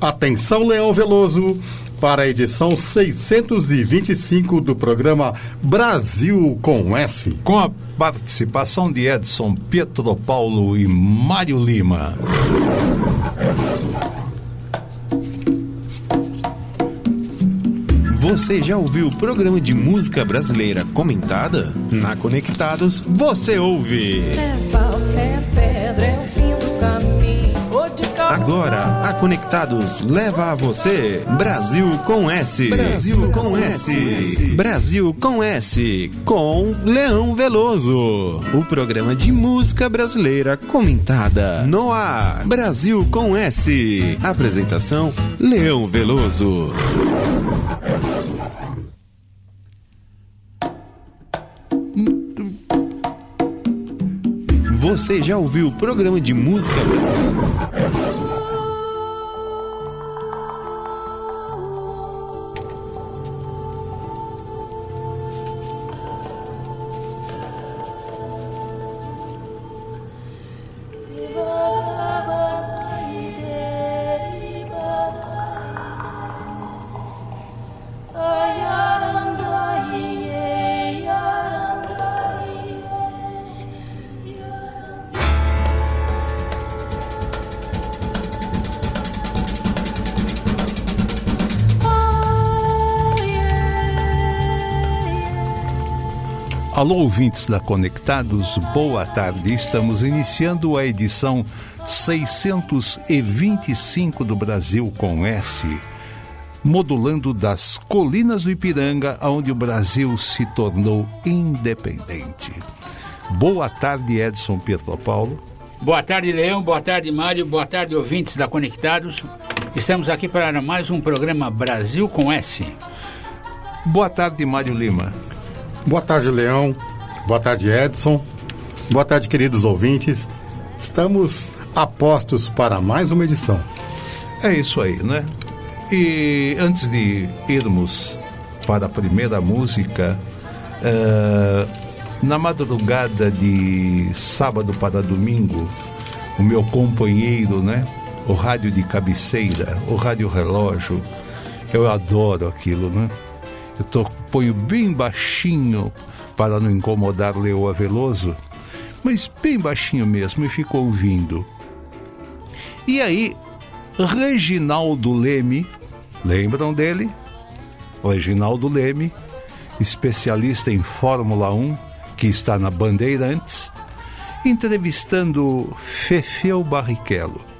Atenção, 0.00 0.66
Leão 0.66 0.92
Veloso, 0.92 1.58
para 2.00 2.22
a 2.22 2.28
edição 2.28 2.76
625 2.76 4.60
do 4.60 4.76
programa 4.76 5.34
Brasil 5.62 6.58
com 6.60 6.96
S. 6.96 7.36
Com 7.42 7.58
a 7.58 7.70
participação 7.96 8.92
de 8.92 9.08
Edson 9.08 9.54
Pietropaulo 9.54 10.76
e 10.76 10.86
Mário 10.86 11.58
Lima. 11.58 12.14
Você 18.20 18.62
já 18.62 18.76
ouviu 18.76 19.06
o 19.06 19.16
programa 19.16 19.60
de 19.60 19.72
música 19.72 20.24
brasileira 20.24 20.84
comentada? 20.92 21.72
Na 21.90 22.16
Conectados, 22.16 23.00
você 23.00 23.56
ouve. 23.58 24.20
É 24.20 24.68
pau, 24.72 25.00
é 25.16 25.36
é 25.56 25.65
Agora, 28.36 29.00
a 29.00 29.14
Conectados 29.14 30.02
leva 30.02 30.52
a 30.52 30.54
você 30.54 31.24
Brasil 31.38 31.86
com 32.04 32.30
S. 32.30 32.68
Brasil 32.68 33.32
com 33.32 33.56
S. 33.56 34.54
Brasil 34.54 35.16
com 35.18 35.42
S. 35.42 36.10
Com 36.22 36.74
Leão 36.84 37.34
Veloso. 37.34 38.42
O 38.52 38.62
programa 38.68 39.16
de 39.16 39.32
música 39.32 39.88
brasileira 39.88 40.54
comentada. 40.54 41.62
No 41.62 41.90
ar. 41.90 42.44
Brasil 42.44 43.08
com 43.10 43.34
S. 43.34 44.18
Apresentação: 44.22 45.14
Leão 45.40 45.88
Veloso. 45.88 46.74
Você 54.78 55.22
já 55.22 55.38
ouviu 55.38 55.68
o 55.68 55.72
programa 55.72 56.20
de 56.20 56.34
música 56.34 56.76
brasileira? 56.84 58.25
Alô, 96.86 96.98
ouvintes 96.98 97.46
da 97.46 97.58
Conectados, 97.58 98.56
boa 98.72 99.04
tarde. 99.04 99.52
Estamos 99.52 100.04
iniciando 100.04 100.78
a 100.78 100.86
edição 100.86 101.44
625 101.84 104.22
do 104.22 104.36
Brasil 104.36 104.92
com 104.96 105.26
S, 105.26 105.66
modulando 106.62 107.34
das 107.34 107.76
colinas 107.76 108.44
do 108.44 108.52
Ipiranga, 108.52 109.18
onde 109.20 109.50
o 109.50 109.54
Brasil 109.56 110.16
se 110.16 110.46
tornou 110.54 111.08
independente. 111.26 112.52
Boa 113.30 113.68
tarde, 113.68 114.20
Edson 114.20 114.60
Pietro 114.60 114.96
Paulo. 114.96 115.42
Boa 115.82 116.04
tarde, 116.04 116.30
Leão. 116.30 116.62
Boa 116.62 116.80
tarde, 116.80 117.10
Mário. 117.10 117.44
Boa 117.44 117.66
tarde, 117.66 117.96
ouvintes 117.96 118.36
da 118.36 118.46
Conectados. 118.46 119.16
Estamos 119.74 120.08
aqui 120.08 120.28
para 120.28 120.62
mais 120.62 120.88
um 120.88 121.00
programa 121.00 121.50
Brasil 121.50 122.08
com 122.08 122.30
S. 122.30 122.64
Boa 123.84 124.08
tarde, 124.08 124.46
Mário 124.46 124.72
Lima. 124.72 125.12
Boa 125.86 126.02
tarde, 126.02 126.28
Leão. 126.32 126.74
Boa 127.28 127.38
tarde, 127.38 127.68
Edson. 127.68 128.20
Boa 128.90 129.04
tarde, 129.04 129.28
queridos 129.28 129.64
ouvintes. 129.64 130.26
Estamos 130.76 131.48
a 131.76 131.86
postos 131.86 132.48
para 132.48 132.80
mais 132.80 133.12
uma 133.12 133.22
edição. 133.22 133.60
É 134.42 134.52
isso 134.52 134.80
aí, 134.80 135.00
né? 135.00 135.24
E 135.92 136.56
antes 136.58 136.90
de 136.90 137.28
irmos 137.48 138.18
para 138.66 138.86
a 138.86 138.88
primeira 138.88 139.40
música, 139.40 140.18
uh, 140.82 141.70
na 142.20 142.36
madrugada 142.36 143.30
de 143.30 144.10
sábado 144.12 144.74
para 144.74 145.00
domingo, 145.00 145.68
o 146.36 146.42
meu 146.42 146.64
companheiro, 146.64 147.62
né? 147.62 147.86
O 148.26 148.32
rádio 148.32 148.72
de 148.72 148.82
cabeceira, 148.82 149.78
o 149.86 149.94
rádio 149.94 150.26
relógio, 150.26 151.00
eu 151.72 151.86
adoro 151.86 152.48
aquilo, 152.48 152.90
né? 152.90 153.08
Eu 153.78 153.84
tô, 153.84 154.04
ponho 154.30 154.54
bem 154.54 154.92
baixinho 154.92 155.92
para 156.36 156.60
não 156.60 156.70
incomodar 156.70 157.36
Leoa 157.36 157.72
Veloso, 157.72 158.36
mas 159.02 159.30
bem 159.42 159.58
baixinho 159.58 160.06
mesmo 160.06 160.44
e 160.44 160.48
fico 160.48 160.78
ouvindo. 160.78 161.44
E 162.86 163.00
aí, 163.00 163.36
Reginaldo 163.98 165.12
Leme, 165.12 165.66
lembram 166.24 166.72
dele? 166.72 167.10
Reginaldo 168.02 168.68
Leme, 168.68 169.12
especialista 169.80 170.70
em 170.70 170.82
Fórmula 170.82 171.52
1, 171.52 171.76
que 172.16 172.26
está 172.26 172.58
na 172.58 172.70
Bandeirantes, 172.70 173.70
entrevistando 174.44 175.74
Fefeu 175.84 176.62
Barrichello 176.62 177.55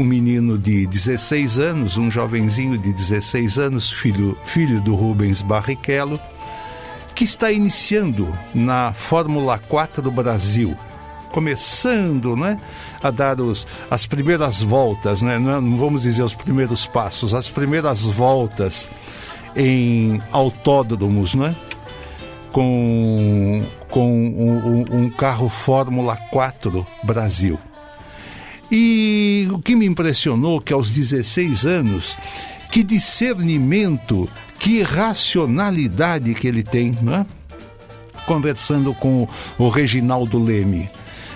um 0.00 0.04
menino 0.04 0.56
de 0.56 0.86
16 0.86 1.58
anos, 1.58 1.98
um 1.98 2.10
jovenzinho 2.10 2.78
de 2.78 2.90
16 2.90 3.58
anos, 3.58 3.90
filho, 3.90 4.34
filho 4.46 4.80
do 4.80 4.94
Rubens 4.94 5.42
Barrichello, 5.42 6.18
que 7.14 7.22
está 7.22 7.52
iniciando 7.52 8.26
na 8.54 8.94
Fórmula 8.94 9.58
4 9.58 10.00
do 10.00 10.10
Brasil. 10.10 10.74
Começando 11.32 12.34
né, 12.34 12.56
a 13.02 13.10
dar 13.10 13.38
os, 13.42 13.66
as 13.90 14.06
primeiras 14.06 14.62
voltas, 14.62 15.20
né, 15.20 15.38
não 15.38 15.76
vamos 15.76 16.02
dizer 16.02 16.22
os 16.22 16.34
primeiros 16.34 16.86
passos, 16.86 17.34
as 17.34 17.50
primeiras 17.50 18.06
voltas 18.06 18.88
em 19.54 20.18
autódromos, 20.32 21.34
né, 21.34 21.54
com, 22.52 23.62
com 23.90 24.10
um, 24.10 24.66
um, 24.66 25.04
um 25.04 25.10
carro 25.10 25.50
Fórmula 25.50 26.16
4 26.30 26.86
Brasil. 27.04 27.58
E 28.70 29.48
o 29.50 29.58
que 29.58 29.74
me 29.74 29.86
impressionou 29.86 30.60
que 30.60 30.72
aos 30.72 30.90
16 30.90 31.66
anos, 31.66 32.16
que 32.70 32.82
discernimento, 32.82 34.28
que 34.58 34.82
racionalidade 34.82 36.34
que 36.34 36.46
ele 36.46 36.62
tem, 36.62 36.96
não 37.02 37.16
é? 37.16 37.26
Conversando 38.26 38.94
com 38.94 39.26
o 39.58 39.68
Reginaldo 39.68 40.38
Leme. 40.38 40.88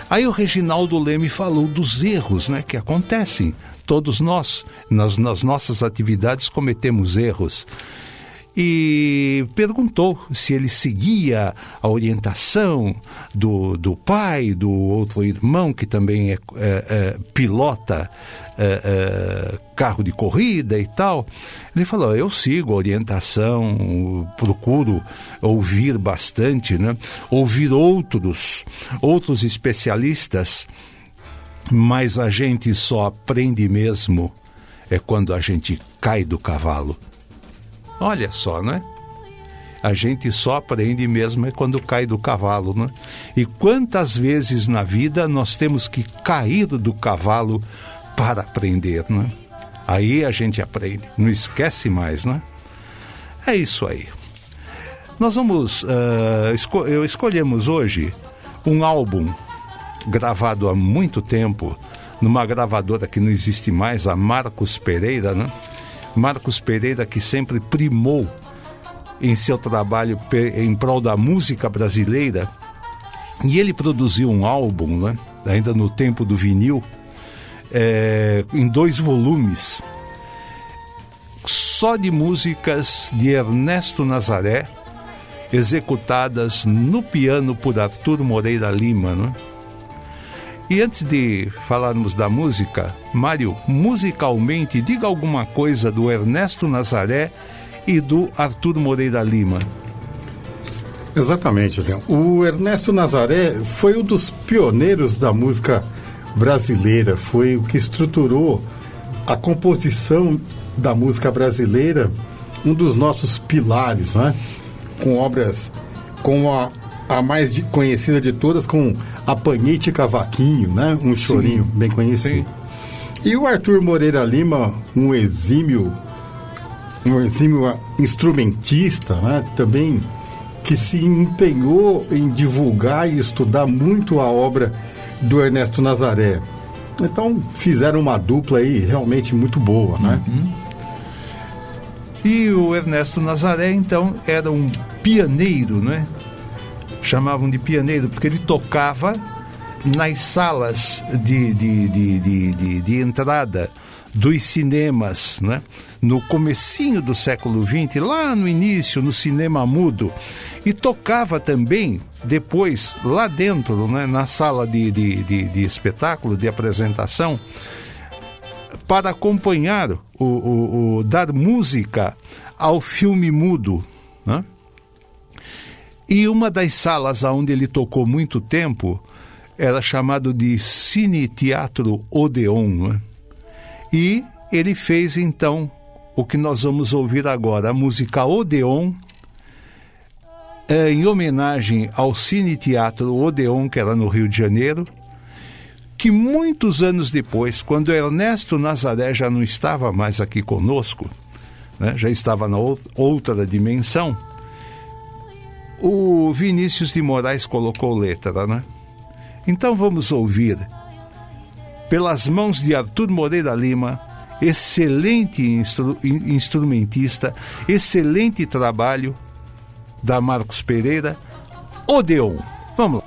Aí 0.09 0.27
o 0.27 0.31
Reginaldo 0.31 0.99
Leme 0.99 1.29
falou 1.29 1.67
dos 1.67 2.05
erros 2.05 2.49
né, 2.49 2.63
que 2.63 2.77
acontecem. 2.77 3.55
Todos 3.85 4.21
nós, 4.21 4.65
nas, 4.89 5.19
nas 5.19 5.43
nossas 5.43 5.83
atividades, 5.83 6.49
cometemos 6.49 7.17
erros 7.17 7.67
e 8.57 9.47
perguntou 9.55 10.19
se 10.33 10.53
ele 10.53 10.69
seguia 10.69 11.55
a 11.83 11.89
orientação 11.89 12.95
do, 13.35 13.77
do 13.77 13.97
pai, 13.97 14.55
do 14.55 14.71
outro 14.71 15.25
irmão, 15.25 15.73
que 15.73 15.87
também 15.87 16.33
é, 16.33 16.39
é, 16.57 16.85
é 16.89 17.17
pilota 17.33 18.09
é, 18.57 18.81
é, 18.85 19.59
carro 19.75 20.05
de 20.05 20.13
corrida 20.13 20.79
e 20.79 20.87
tal. 20.87 21.27
Ele 21.75 21.85
falou: 21.85 22.17
Eu 22.17 22.31
sigo 22.31 22.73
a 22.73 22.77
orientação, 22.77 24.33
procuro 24.37 25.03
ouvir 25.43 25.99
bastante, 25.99 26.79
né? 26.79 26.97
ouvir 27.31 27.73
outros, 27.73 28.65
outros 29.01 29.43
especialistas, 29.43 30.69
mas 31.71 32.19
a 32.19 32.31
gente 32.31 32.73
só 32.75 33.07
aprende 33.07 33.69
mesmo 33.69 34.33
é 34.91 34.99
quando 34.99 35.35
a 35.35 35.41
gente 35.41 35.81
cai 36.01 36.25
do 36.25 36.39
cavalo. 36.39 36.97
Olha 38.01 38.31
só, 38.31 38.63
né? 38.63 38.83
A 39.83 39.93
gente 39.93 40.33
só 40.33 40.57
aprende 40.57 41.07
mesmo 41.07 41.47
é 41.47 41.51
quando 41.51 41.81
cai 41.81 42.07
do 42.07 42.19
cavalo, 42.19 42.73
né? 42.75 42.89
E 43.37 43.45
quantas 43.45 44.17
vezes 44.17 44.67
na 44.67 44.83
vida 44.83 45.29
nós 45.29 45.57
temos 45.57 45.87
que 45.87 46.03
cair 46.25 46.67
do 46.67 46.95
cavalo 46.95 47.61
para 48.17 48.41
aprender, 48.41 49.05
né? 49.11 49.31
Aí 49.87 50.25
a 50.25 50.31
gente 50.31 50.63
aprende, 50.63 51.03
não 51.19 51.29
esquece 51.29 51.91
mais, 51.91 52.25
né? 52.25 52.43
É 53.47 53.55
isso 53.55 53.87
aí. 53.87 54.09
Nós 55.19 55.35
vamos, 55.35 55.83
uh, 55.83 56.55
esco 56.55 56.89
escolhemos 57.05 57.69
hoje 57.69 58.13
um 58.65 58.83
álbum 58.83 59.27
gravado 60.07 60.69
há 60.69 60.75
muito 60.75 61.21
tempo 61.21 61.79
numa 62.21 62.47
gravadora 62.47 63.07
que 63.07 63.21
não 63.21 63.29
existe 63.29 63.71
mais, 63.71 64.07
a 64.07 64.17
Marcos 64.17 64.79
Pereira, 64.79 65.35
né? 65.35 65.47
Marcos 66.15 66.61
Pereira, 66.61 67.05
que 67.05 67.21
sempre 67.21 67.61
primou 67.61 68.29
em 69.21 69.35
seu 69.35 69.57
trabalho 69.57 70.19
em 70.55 70.75
prol 70.75 71.01
da 71.01 71.17
música 71.17 71.69
brasileira. 71.69 72.49
E 73.45 73.59
ele 73.59 73.73
produziu 73.73 74.31
um 74.31 74.47
álbum, 74.47 74.99
né? 74.99 75.19
ainda 75.45 75.75
no 75.75 75.91
tempo 75.91 76.25
do 76.25 76.37
vinil, 76.37 76.83
é, 77.73 78.45
em 78.53 78.69
dois 78.69 78.99
volumes, 78.99 79.83
só 81.45 81.97
de 81.97 82.11
músicas 82.11 83.11
de 83.13 83.31
Ernesto 83.31 84.05
Nazaré, 84.05 84.67
executadas 85.53 86.65
no 86.65 87.03
piano 87.03 87.55
por 87.55 87.79
Arthur 87.79 88.23
Moreira 88.25 88.71
Lima. 88.71 89.15
Né? 89.15 89.35
E 90.75 90.83
antes 90.83 91.05
de 91.05 91.49
falarmos 91.69 92.15
da 92.15 92.29
música, 92.29 92.93
Mário, 93.13 93.57
musicalmente, 93.69 94.81
diga 94.81 95.07
alguma 95.07 95.47
coisa 95.47 95.89
do 95.89 96.11
Ernesto 96.11 96.67
Nazaré 96.67 97.31
e 97.87 98.01
do 98.01 98.29
Arthur 98.37 98.81
Moreira 98.81 99.23
Lima. 99.23 99.61
Exatamente, 101.15 101.81
Leão. 101.81 102.03
O 102.09 102.45
Ernesto 102.45 102.93
Nazaré 102.93 103.53
foi 103.65 103.97
um 103.97 104.03
dos 104.03 104.31
pioneiros 104.31 105.17
da 105.17 105.33
música 105.33 105.85
brasileira, 106.35 107.17
foi 107.17 107.55
o 107.55 107.63
que 107.63 107.79
estruturou 107.79 108.61
a 109.29 109.37
composição 109.37 110.41
da 110.77 110.93
música 110.93 111.31
brasileira, 111.31 112.11
um 112.67 112.75
dos 112.75 112.97
nossos 112.97 113.39
pilares, 113.39 114.13
né? 114.13 114.35
com 115.01 115.19
obras 115.19 115.71
com 116.25 116.53
a, 116.53 116.69
a 117.09 117.23
mais 117.23 117.55
de, 117.55 117.63
conhecida 117.63 118.21
de 118.21 118.33
todas, 118.33 118.67
com 118.67 118.95
Apanhite 119.27 119.93
Cavaquinho, 119.93 120.69
né? 120.69 120.99
um 121.03 121.15
chorinho 121.15 121.65
Sim. 121.65 121.71
bem 121.75 121.91
conhecido. 121.91 122.37
Sim. 122.37 122.47
E 123.25 123.37
o 123.37 123.47
Arthur 123.47 123.81
Moreira 123.81 124.23
Lima, 124.25 124.75
um 124.95 125.15
exímio, 125.15 125.93
um 127.07 127.21
exímio 127.21 127.79
instrumentista, 127.99 129.15
né? 129.17 129.45
também 129.57 130.01
que 130.63 130.77
se 130.77 130.99
empenhou 130.99 132.07
em 132.11 132.31
divulgar 132.31 133.11
e 133.11 133.19
estudar 133.19 133.67
muito 133.67 134.21
a 134.21 134.25
obra 134.25 134.73
do 135.21 135.43
Ernesto 135.43 135.83
Nazaré. 135.83 136.41
Então 137.01 137.41
fizeram 137.57 138.01
uma 138.01 138.19
dupla 138.19 138.59
aí 138.59 138.79
realmente 138.79 139.35
muito 139.35 139.59
boa, 139.59 139.99
né? 139.99 140.23
Uhum. 140.27 140.53
E 142.25 142.51
o 142.51 142.75
Ernesto 142.75 143.21
Nazaré, 143.21 143.73
então, 143.73 144.15
era 144.27 144.51
um 144.51 144.67
pianeiro, 145.03 145.77
né? 145.77 146.07
Chamavam 147.05 147.51
de 147.51 147.59
pianeiro 147.59 148.09
porque 148.09 148.27
ele 148.27 148.39
tocava 148.39 149.13
nas 149.85 150.21
salas 150.21 151.05
de, 151.23 151.53
de, 151.53 151.89
de, 151.89 152.19
de, 152.53 152.81
de 152.81 153.01
entrada 153.01 153.71
dos 154.15 154.43
cinemas, 154.45 155.39
né? 155.43 155.63
no 156.01 156.21
comecinho 156.23 157.03
do 157.03 157.15
século 157.15 157.63
XX, 157.63 157.97
lá 157.97 158.35
no 158.35 158.49
início, 158.49 159.03
no 159.03 159.13
cinema 159.13 159.67
mudo, 159.67 160.13
e 160.65 160.73
tocava 160.73 161.39
também 161.39 162.01
depois 162.23 162.97
lá 163.05 163.29
dentro, 163.29 163.87
né? 163.89 164.07
na 164.07 164.25
sala 164.25 164.67
de, 164.67 164.91
de, 164.91 165.23
de, 165.25 165.45
de 165.45 165.65
espetáculo, 165.65 166.37
de 166.37 166.49
apresentação, 166.49 167.39
para 168.87 169.11
acompanhar 169.11 169.91
o, 169.93 169.99
o, 170.19 170.97
o, 170.97 171.05
dar 171.05 171.33
música 171.33 172.17
ao 172.57 172.81
filme 172.81 173.31
mudo. 173.31 173.85
Né? 174.25 174.45
E 176.09 176.29
uma 176.29 176.51
das 176.51 176.75
salas 176.75 177.25
onde 177.25 177.53
ele 177.53 177.67
tocou 177.67 178.07
muito 178.07 178.41
tempo 178.41 179.03
era 179.57 179.81
chamado 179.81 180.35
de 180.35 180.59
Cine 180.59 181.29
Teatro 181.29 182.05
Odeon. 182.11 182.69
Né? 182.69 183.01
E 183.93 184.25
ele 184.53 184.75
fez 184.75 185.17
então 185.17 185.71
o 186.17 186.25
que 186.25 186.37
nós 186.37 186.63
vamos 186.63 186.93
ouvir 186.93 187.27
agora, 187.27 187.71
a 187.71 187.75
música 187.75 188.25
Odeon, 188.25 188.93
é, 190.69 190.91
em 190.91 191.07
homenagem 191.07 191.91
ao 191.95 192.15
Cine 192.15 192.57
Teatro 192.57 193.15
Odeon, 193.15 193.69
que 193.69 193.81
era 193.81 193.97
no 193.97 194.09
Rio 194.09 194.29
de 194.29 194.37
Janeiro, 194.37 194.87
que 195.97 196.11
muitos 196.11 196.83
anos 196.83 197.11
depois, 197.11 197.63
quando 197.63 197.93
Ernesto 197.93 198.59
Nazaré 198.59 199.15
já 199.15 199.29
não 199.31 199.43
estava 199.43 199.93
mais 199.93 200.21
aqui 200.21 200.43
conosco, 200.43 201.09
né, 201.79 201.95
já 201.97 202.11
estava 202.11 202.47
na 202.49 202.59
outra 202.97 203.47
dimensão, 203.47 204.17
o 205.87 206.33
Vinícius 206.33 206.95
de 206.95 207.03
Moraes 207.03 207.45
colocou 207.45 207.95
letra, 207.95 208.47
né? 208.47 208.65
Então 209.47 209.77
vamos 209.77 210.11
ouvir 210.11 210.67
pelas 211.91 212.27
mãos 212.27 212.63
de 212.63 212.75
Arthur 212.75 213.11
Moreira 213.11 213.55
Lima, 213.55 214.01
excelente 214.41 215.43
instru 215.43 215.95
instrumentista, 216.03 217.35
excelente 217.69 218.47
trabalho 218.47 219.15
da 220.03 220.23
Marcos 220.23 220.63
Pereira, 220.63 221.19
Odeon. 221.87 222.37
Vamos 222.79 223.03
lá. 223.03 223.04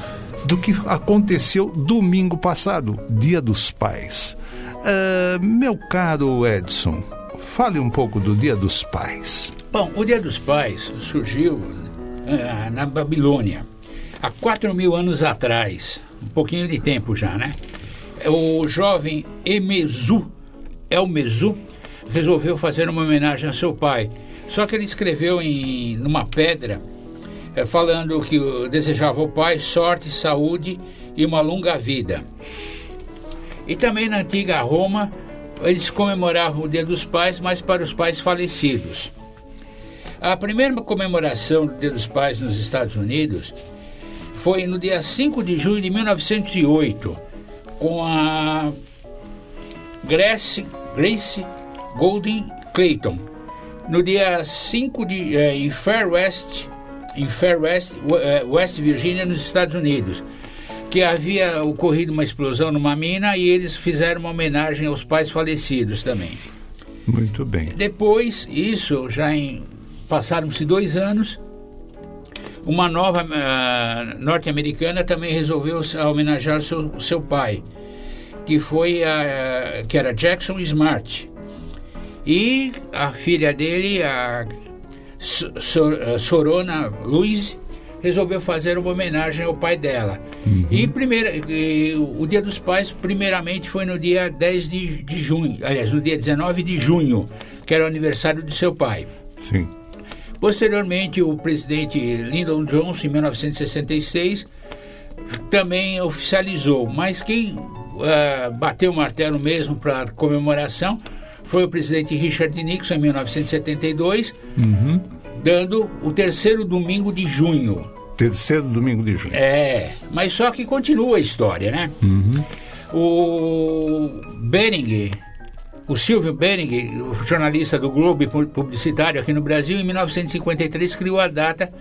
do 0.47 0.57
que 0.57 0.73
aconteceu 0.87 1.71
domingo 1.71 2.37
passado, 2.37 2.99
Dia 3.09 3.41
dos 3.41 3.71
Pais. 3.71 4.37
Uh, 4.77 5.45
meu 5.45 5.77
caro 5.77 6.47
Edson, 6.47 7.03
fale 7.39 7.79
um 7.79 7.91
pouco 7.91 8.19
do 8.19 8.35
Dia 8.35 8.57
dos 8.57 8.83
Pais. 8.83 9.53
Bom, 9.73 9.91
o 9.95 10.05
Dia 10.05 10.21
dos 10.21 10.39
Pais 10.39 10.93
surgiu 11.01 11.55
uh, 11.55 12.71
na 12.73 12.87
Babilônia 12.87 13.67
há 14.23 14.31
quatro 14.31 14.75
mil 14.75 14.95
anos 14.95 15.23
atrás 15.23 16.01
um 16.23 16.29
pouquinho 16.29 16.69
de 16.69 16.79
tempo 16.79 17.17
já, 17.17 17.37
né? 17.37 17.53
O 18.27 18.69
jovem 18.69 19.25
Emezu, 19.45 20.31
Elmezu, 20.91 21.57
resolveu 22.11 22.57
fazer 22.57 22.89
uma 22.89 23.03
homenagem 23.03 23.49
a 23.49 23.53
seu 23.53 23.73
pai. 23.73 24.11
Só 24.49 24.67
que 24.67 24.75
ele 24.75 24.85
escreveu 24.85 25.41
em 25.41 25.97
numa 25.97 26.27
pedra, 26.27 26.83
é, 27.55 27.67
falando 27.67 28.21
que 28.21 28.39
desejava 28.69 29.21
ao 29.21 29.29
pai 29.29 29.61
sorte, 29.61 30.11
saúde 30.11 30.79
e 31.17 31.25
uma 31.25 31.41
longa 31.41 31.79
vida. 31.79 32.25
E 33.67 33.77
também 33.77 34.09
na 34.09 34.19
antiga 34.19 34.61
Roma, 34.61 35.13
eles 35.63 35.91
comemoravam 35.91 36.65
o 36.65 36.69
Dia 36.69 36.85
dos 36.85 37.05
Pais, 37.05 37.39
mas 37.39 37.61
para 37.61 37.83
os 37.83 37.93
pais 37.93 38.19
falecidos. 38.19 39.13
A 40.21 40.37
primeira 40.37 40.75
comemoração 40.77 41.67
do 41.67 41.75
Dia 41.75 41.91
dos 41.91 42.07
Pais 42.07 42.41
nos 42.41 42.59
Estados 42.59 42.97
Unidos 42.97 43.55
foi 44.39 44.67
no 44.67 44.79
dia 44.79 45.03
5 45.03 45.43
de 45.43 45.59
junho 45.59 45.83
de 45.83 45.91
1908, 45.91 47.17
com 47.79 48.03
a 48.03 48.73
Grace, 50.05 50.67
Grace 50.97 51.45
Golden 51.97 52.47
Clayton. 52.75 53.19
No 53.89 54.03
dia 54.03 54.45
5 54.45 55.05
de 55.05 55.37
eh, 55.37 55.57
em 55.57 55.71
Fair 55.71 56.11
West, 56.11 56.67
em 57.17 57.29
Fair 57.29 57.61
West, 57.61 57.95
eh, 58.23 58.45
West 58.45 58.79
Virginia, 58.79 59.25
nos 59.25 59.43
Estados 59.43 59.75
Unidos, 59.75 60.23
que 60.91 61.03
havia 61.03 61.63
ocorrido 61.63 62.13
uma 62.13 62.25
explosão 62.25 62.73
numa 62.73 62.97
mina 62.97 63.37
e 63.37 63.49
eles 63.49 63.77
fizeram 63.77 64.21
uma 64.21 64.31
homenagem 64.31 64.87
aos 64.87 65.05
pais 65.05 65.31
falecidos 65.31 66.03
também. 66.03 66.39
Muito 67.07 67.45
bem. 67.45 67.73
Depois, 67.77 68.49
isso 68.51 69.09
já 69.09 69.35
em 69.35 69.63
passaram-se 70.09 70.65
dois 70.65 70.97
anos, 70.97 71.39
uma 72.67 72.89
nova 72.89 73.25
uh, 73.25 74.19
norte-americana 74.19 75.05
também 75.05 75.33
resolveu 75.33 75.81
homenagear 76.09 76.61
seu, 76.61 77.01
seu 77.01 77.21
pai, 77.21 77.63
que 78.45 78.59
foi 78.59 79.03
a, 79.05 79.85
que 79.89 79.97
era 79.97 80.13
Jackson 80.13 80.59
Smart. 80.59 81.31
E 82.27 82.73
a 82.93 83.13
filha 83.13 83.55
dele, 83.55 84.03
a 84.03 84.47
Sorona 85.21 86.89
Luiz, 87.05 87.59
resolveu 88.03 88.41
fazer 88.41 88.79
uma 88.79 88.91
homenagem 88.91 89.45
ao 89.45 89.55
pai 89.55 89.77
dela. 89.77 90.19
Uhum. 90.47 90.67
E, 90.71 90.87
primeira, 90.87 91.31
e, 91.37 91.95
o 91.95 92.27
Dia 92.27 92.41
dos 92.41 92.59
Pais, 92.59 92.91
primeiramente, 92.91 93.69
foi 93.69 93.85
no 93.85 93.99
dia 93.99 94.31
10 94.31 94.69
de, 94.69 95.03
de 95.03 95.23
junho, 95.23 95.59
aliás, 95.63 95.93
no 95.93 96.01
dia 96.01 96.17
19 96.17 96.63
de 96.63 96.79
junho, 96.79 97.29
que 97.67 97.75
era 97.75 97.85
o 97.85 97.87
aniversário 97.87 98.43
de 98.43 98.55
seu 98.55 98.75
pai. 98.75 99.07
Sim. 99.37 99.69
Posteriormente, 100.41 101.21
o 101.21 101.37
presidente 101.37 101.99
Lyndon 101.99 102.65
Johnson, 102.65 103.07
em 103.07 103.11
1966, 103.11 104.47
também 105.51 106.01
oficializou, 106.01 106.87
mas 106.87 107.23
quem 107.23 107.53
uh, 107.53 108.51
bateu 108.55 108.91
o 108.91 108.97
martelo 108.97 109.39
mesmo 109.39 109.77
para 109.77 110.09
comemoração 110.13 110.99
foi 111.51 111.65
o 111.65 111.69
presidente 111.69 112.15
Richard 112.15 112.63
Nixon 112.63 112.95
em 112.95 112.99
1972, 113.01 114.33
Uhum. 114.57 115.01
dando 115.45 115.91
o 116.03 116.13
terceiro 116.13 116.65
domingo 116.65 117.13
de 117.13 117.27
junho. 117.27 117.85
Terceiro 118.17 118.63
domingo 118.65 119.03
de 119.03 119.17
junho. 119.17 119.35
É, 119.35 119.91
mas 120.13 120.33
só 120.33 120.51
que 120.51 120.65
continua 120.65 121.17
a 121.17 121.21
história, 121.21 121.71
né? 121.71 121.91
O 122.93 124.11
Bering, 124.43 125.11
o 125.89 125.97
Silvio 125.97 126.33
Bering, 126.35 127.01
o 127.03 127.15
jornalista 127.27 127.79
do 127.79 127.91
Globo 127.91 128.23
e 128.23 128.27
pu- 128.27 128.47
publicitário 128.47 129.21
aqui 129.21 129.33
no 129.33 129.41
Brasil, 129.41 129.79
em 129.79 129.85
1953 129.85 130.95
criou 130.97 131.19
a 131.19 131.29
data 131.29 131.73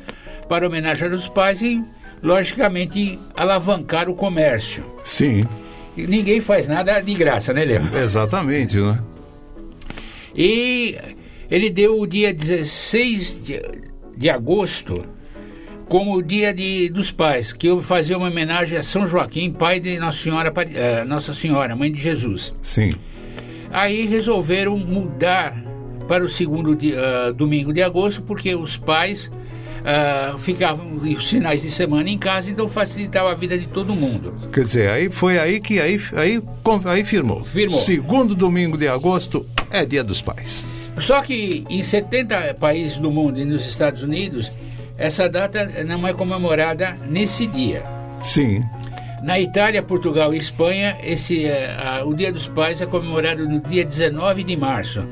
para 0.48 0.66
homenagear 0.68 1.12
os 1.12 1.28
pais 1.28 1.62
e, 1.62 1.84
logicamente, 2.24 3.20
alavancar 3.36 4.10
o 4.10 4.16
comércio. 4.16 4.84
Sim, 5.04 5.46
E 5.98 6.08
ninguém 6.08 6.40
faz 6.40 6.68
nada 6.68 7.00
de 7.02 7.14
graça, 7.14 7.54
né, 7.54 7.66
Leandro? 7.66 7.98
exatamente, 7.98 8.78
né? 8.78 8.98
E 10.36 10.96
ele 11.50 11.70
deu 11.70 12.00
o 12.00 12.06
dia 12.08 12.34
16 12.34 13.44
de, 13.44 13.62
de 14.18 14.30
agosto 14.30 15.04
como 15.88 16.16
o 16.16 16.22
dia 16.22 16.54
de, 16.54 16.88
dos 16.90 17.10
pais, 17.12 17.52
que 17.52 17.68
eu 17.68 17.82
fazia 17.82 18.16
uma 18.16 18.28
homenagem 18.28 18.78
a 18.78 18.84
São 18.84 19.08
Joaquim, 19.08 19.52
pai 19.52 19.80
de 19.80 19.98
Nossa 19.98 20.20
Senhora, 20.20 20.54
eh, 20.76 21.04
Nossa 21.04 21.34
Senhora, 21.34 21.76
mãe 21.76 21.92
de 21.92 22.00
Jesus. 22.00 22.54
Sim. 22.62 22.92
Aí 23.72 24.06
resolveram 24.06 24.78
mudar 24.78 25.64
para 26.08 26.24
o 26.24 26.30
segundo 26.30 26.76
di- 26.76 26.94
ah, 26.96 27.32
domingo 27.32 27.74
de 27.74 27.82
agosto, 27.82 28.22
porque 28.22 28.54
os 28.54 28.78
pais 28.78 29.32
ah, 29.86 30.36
ficavam 30.40 31.06
em 31.06 31.16
finais 31.16 31.62
de 31.62 31.70
semana 31.72 32.10
em 32.10 32.18
casa, 32.18 32.50
então 32.50 32.68
facilitava 32.68 33.32
a 33.32 33.36
vida 33.36 33.58
de 33.58 33.68
todo 33.68 33.96
mundo. 33.96 34.34
Quer 34.52 34.66
dizer, 34.66 34.90
aí 34.90 35.10
foi 35.10 35.38
aí 35.40 35.60
que 35.60 35.80
aí, 35.80 36.00
aí, 36.16 36.42
aí 36.86 37.04
firmou. 37.04 37.44
Firmou. 37.44 37.80
Segundo 37.80 38.36
domingo 38.36 38.78
de 38.78 38.88
agosto 38.88 39.46
é 39.72 39.86
dia 39.86 40.04
dos 40.04 40.22
pais. 40.22 40.66
Só 40.98 41.22
que 41.22 41.64
em 41.70 41.84
70 41.84 42.56
países 42.60 42.98
do 42.98 43.10
mundo 43.10 43.40
e 43.40 43.46
nos 43.46 43.66
Estados 43.66 44.04
Unidos, 44.04 44.52
essa 44.98 45.30
data 45.30 45.66
não 45.86 46.06
é 46.08 46.14
comemorada 46.14 46.98
nesse 47.10 47.48
dia. 47.48 47.84
Sim. 48.22 48.62
Na 49.24 49.40
Itália, 49.40 49.82
Portugal 49.84 50.34
e 50.34 50.38
Espanha, 50.38 50.98
esse, 51.04 51.44
eh, 51.46 51.76
a- 51.78 52.04
o 52.06 52.14
Dia 52.14 52.32
dos 52.32 52.48
Pais 52.48 52.82
é 52.82 52.86
comemorado 52.86 53.48
no 53.48 53.60
dia 53.62 53.84
19 53.86 54.44
de 54.44 54.56
março, 54.56 55.04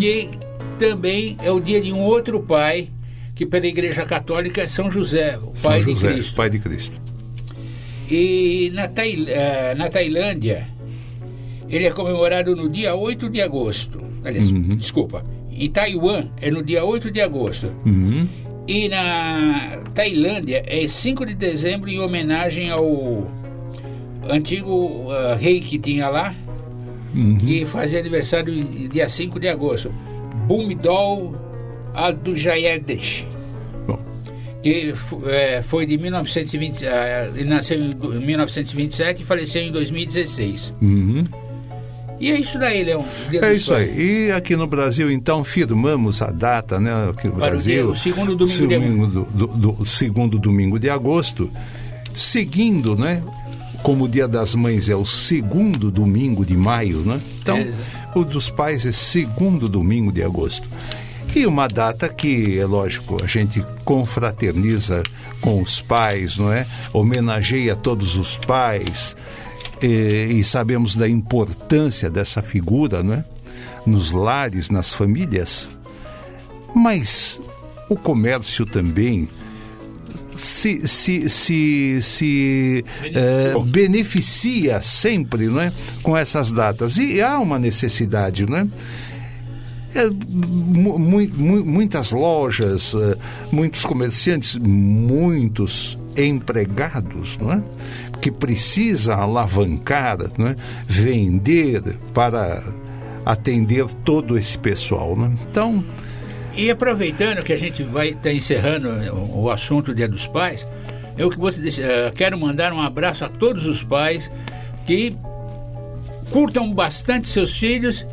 que 0.00 0.30
também 0.78 1.36
é 1.42 1.50
o 1.50 1.60
dia 1.60 1.80
de 1.80 1.92
um 1.92 2.00
outro 2.00 2.40
pai, 2.40 2.88
que 3.36 3.44
pela 3.44 3.66
Igreja 3.66 4.06
Católica 4.06 4.62
é 4.62 4.66
São 4.66 4.90
José, 4.90 5.38
o 5.38 5.54
São 5.54 5.70
pai 5.70 5.80
José, 5.82 6.08
de 6.08 6.14
Cristo. 6.14 6.34
pai 6.34 6.50
de 6.50 6.58
Cristo. 6.58 7.00
E 8.10 8.72
na, 8.72 8.90
eh, 8.94 9.74
na 9.76 9.90
Tailândia, 9.90 10.66
ele 11.68 11.84
é 11.84 11.90
comemorado 11.90 12.56
no 12.56 12.68
dia 12.68 12.94
8 12.94 13.28
de 13.28 13.42
agosto. 13.42 14.00
Aliás, 14.24 14.50
desculpa. 14.78 15.24
Em 15.50 15.68
Taiwan 15.70 16.28
é 16.40 16.50
no 16.50 16.62
dia 16.62 16.82
8 16.82 17.10
de 17.10 17.20
agosto. 17.20 17.74
Uhum. 17.84 18.26
E 18.66 18.88
na 18.88 19.82
Tailândia 19.94 20.62
é 20.66 20.88
5 20.88 21.26
de 21.26 21.34
dezembro 21.34 21.90
em 21.90 22.00
homenagem 22.00 22.70
ao 22.70 23.30
antigo 24.28 25.10
ah, 25.10 25.36
rei 25.38 25.60
que 25.60 25.78
tinha 25.78 26.08
lá, 26.08 26.34
que 27.40 27.64
fazia 27.66 28.00
aniversário 28.00 28.52
dia 28.88 29.08
5 29.08 29.38
de 29.38 29.48
agosto. 29.48 29.92
Bumidol 30.46 31.34
Adujayardesh. 31.94 33.26
Que 34.66 34.94
eh, 35.26 35.62
foi 35.68 35.86
de 35.86 35.96
1920, 35.96 36.86
ah, 36.88 37.30
ele 37.34 37.44
nasceu 37.48 37.78
em 37.80 37.90
do- 37.90 38.16
em 38.16 38.26
1927 38.26 39.22
e 39.22 39.24
faleceu 39.24 39.62
em 39.62 39.70
2016. 39.70 40.74
uhum. 40.82 41.24
E 42.18 42.30
é 42.32 42.40
isso 42.40 42.58
daí, 42.58 42.82
Leão. 42.82 43.04
É 43.30 43.52
isso 43.52 43.74
aí. 43.74 44.26
E 44.28 44.32
aqui 44.32 44.56
no 44.56 44.66
Brasil, 44.66 45.10
então, 45.10 45.44
firmamos 45.44 46.22
a 46.22 46.30
data, 46.30 46.80
né? 46.80 46.90
Aqui 47.10 47.26
no 47.28 47.34
Para 47.34 47.46
o 47.48 47.50
Brasil. 47.50 47.74
dia- 47.74 47.86
o 47.92 47.94
segundo 47.96 48.34
domingo 48.34 48.46
de 48.46 48.52
segundo 48.56 49.06
do, 49.24 49.46
do- 49.46 49.72
do 49.72 49.86
segundo 49.86 50.38
domingo 50.38 50.78
de 50.78 50.88
agosto. 50.90 51.50
Seguindo, 52.14 52.96
né? 52.96 53.22
Como 53.82 54.04
o 54.04 54.08
Dia 54.08 54.26
das 54.26 54.54
Mães 54.54 54.88
é 54.88 54.96
o 54.96 55.04
segundo 55.04 55.90
domingo 55.90 56.44
de 56.44 56.56
maio, 56.56 57.00
né? 57.00 57.20
Então, 57.40 57.58
É. 57.58 57.70
o 58.14 58.24
dos 58.24 58.48
pais 58.50 58.84
é 58.86 58.92
segundo 58.92 59.68
domingo 59.68 60.10
de 60.10 60.22
agosto. 60.22 60.66
E 61.34 61.46
uma 61.46 61.68
data 61.68 62.08
que, 62.08 62.58
é 62.58 62.64
lógico, 62.64 63.22
a 63.22 63.26
gente 63.26 63.64
confraterniza 63.84 65.02
com 65.40 65.60
os 65.60 65.80
pais, 65.80 66.36
não 66.36 66.50
é? 66.50 66.66
Homenageia 66.92 67.76
todos 67.76 68.16
os 68.16 68.36
pais 68.36 69.14
eh, 69.82 70.28
e, 70.30 70.44
sabemos 70.44 70.96
da 70.96 71.08
importância 71.08 72.08
dessa 72.08 72.42
figura, 72.42 73.02
não 73.02 73.14
é? 73.14 73.24
Nos 73.84 74.12
lares, 74.12 74.70
nas 74.70 74.94
famílias. 74.94 75.70
Mas 76.74 77.40
o 77.88 77.96
comércio 77.96 78.64
também 78.64 79.28
se, 80.38 80.86
se, 80.86 81.28
se, 81.28 82.02
se 82.02 82.84
eh, 83.04 83.54
beneficia 83.66 84.82
sempre 84.82 85.46
não 85.46 85.60
é? 85.60 85.72
com 86.02 86.16
essas 86.16 86.52
datas. 86.52 86.98
E 86.98 87.20
há 87.20 87.38
uma 87.38 87.58
necessidade, 87.58 88.46
não 88.46 88.58
é? 88.58 88.66
É, 89.96 90.10
mu- 90.28 90.98
mu- 90.98 91.28
mu- 91.34 91.64
muitas 91.64 92.12
lojas, 92.12 92.94
eh, 92.94 93.16
muitos 93.50 93.82
comerciantes, 93.84 94.56
muitos 94.58 95.98
empregados, 96.16 97.38
não 97.38 97.52
é? 97.52 97.62
Que 98.20 98.30
precisa 98.30 99.14
alavancar, 99.14 100.18
não 100.36 100.48
é? 100.48 100.56
vender 100.86 101.82
para 102.12 102.62
atender 103.24 103.86
todo 104.04 104.36
esse 104.36 104.58
pessoal. 104.58 105.16
Não 105.16 105.26
é? 105.26 105.30
Então, 105.50 105.84
E 106.54 106.70
aproveitando 106.70 107.42
que 107.42 107.52
a 107.52 107.58
gente 107.58 107.82
vai 107.82 108.10
estar 108.10 108.32
encerrando 108.32 108.88
o, 109.14 109.50
assunto 109.50 109.94
Dia 109.94 110.08
dos 110.08 110.26
Pais, 110.26 110.66
eu 111.18 111.28
que 111.30 111.38
você 111.38 111.60
disse, 111.60 111.82
eh, 111.82 112.10
quero 112.14 112.38
mandar 112.38 112.72
um 112.72 112.80
abraço 112.80 113.24
a 113.24 113.28
todos 113.28 113.66
os 113.66 113.82
pais 113.82 114.30
que 114.86 115.14
curtam 116.30 116.72
bastante 116.72 117.28
seus 117.28 117.56
filhos 117.56 118.06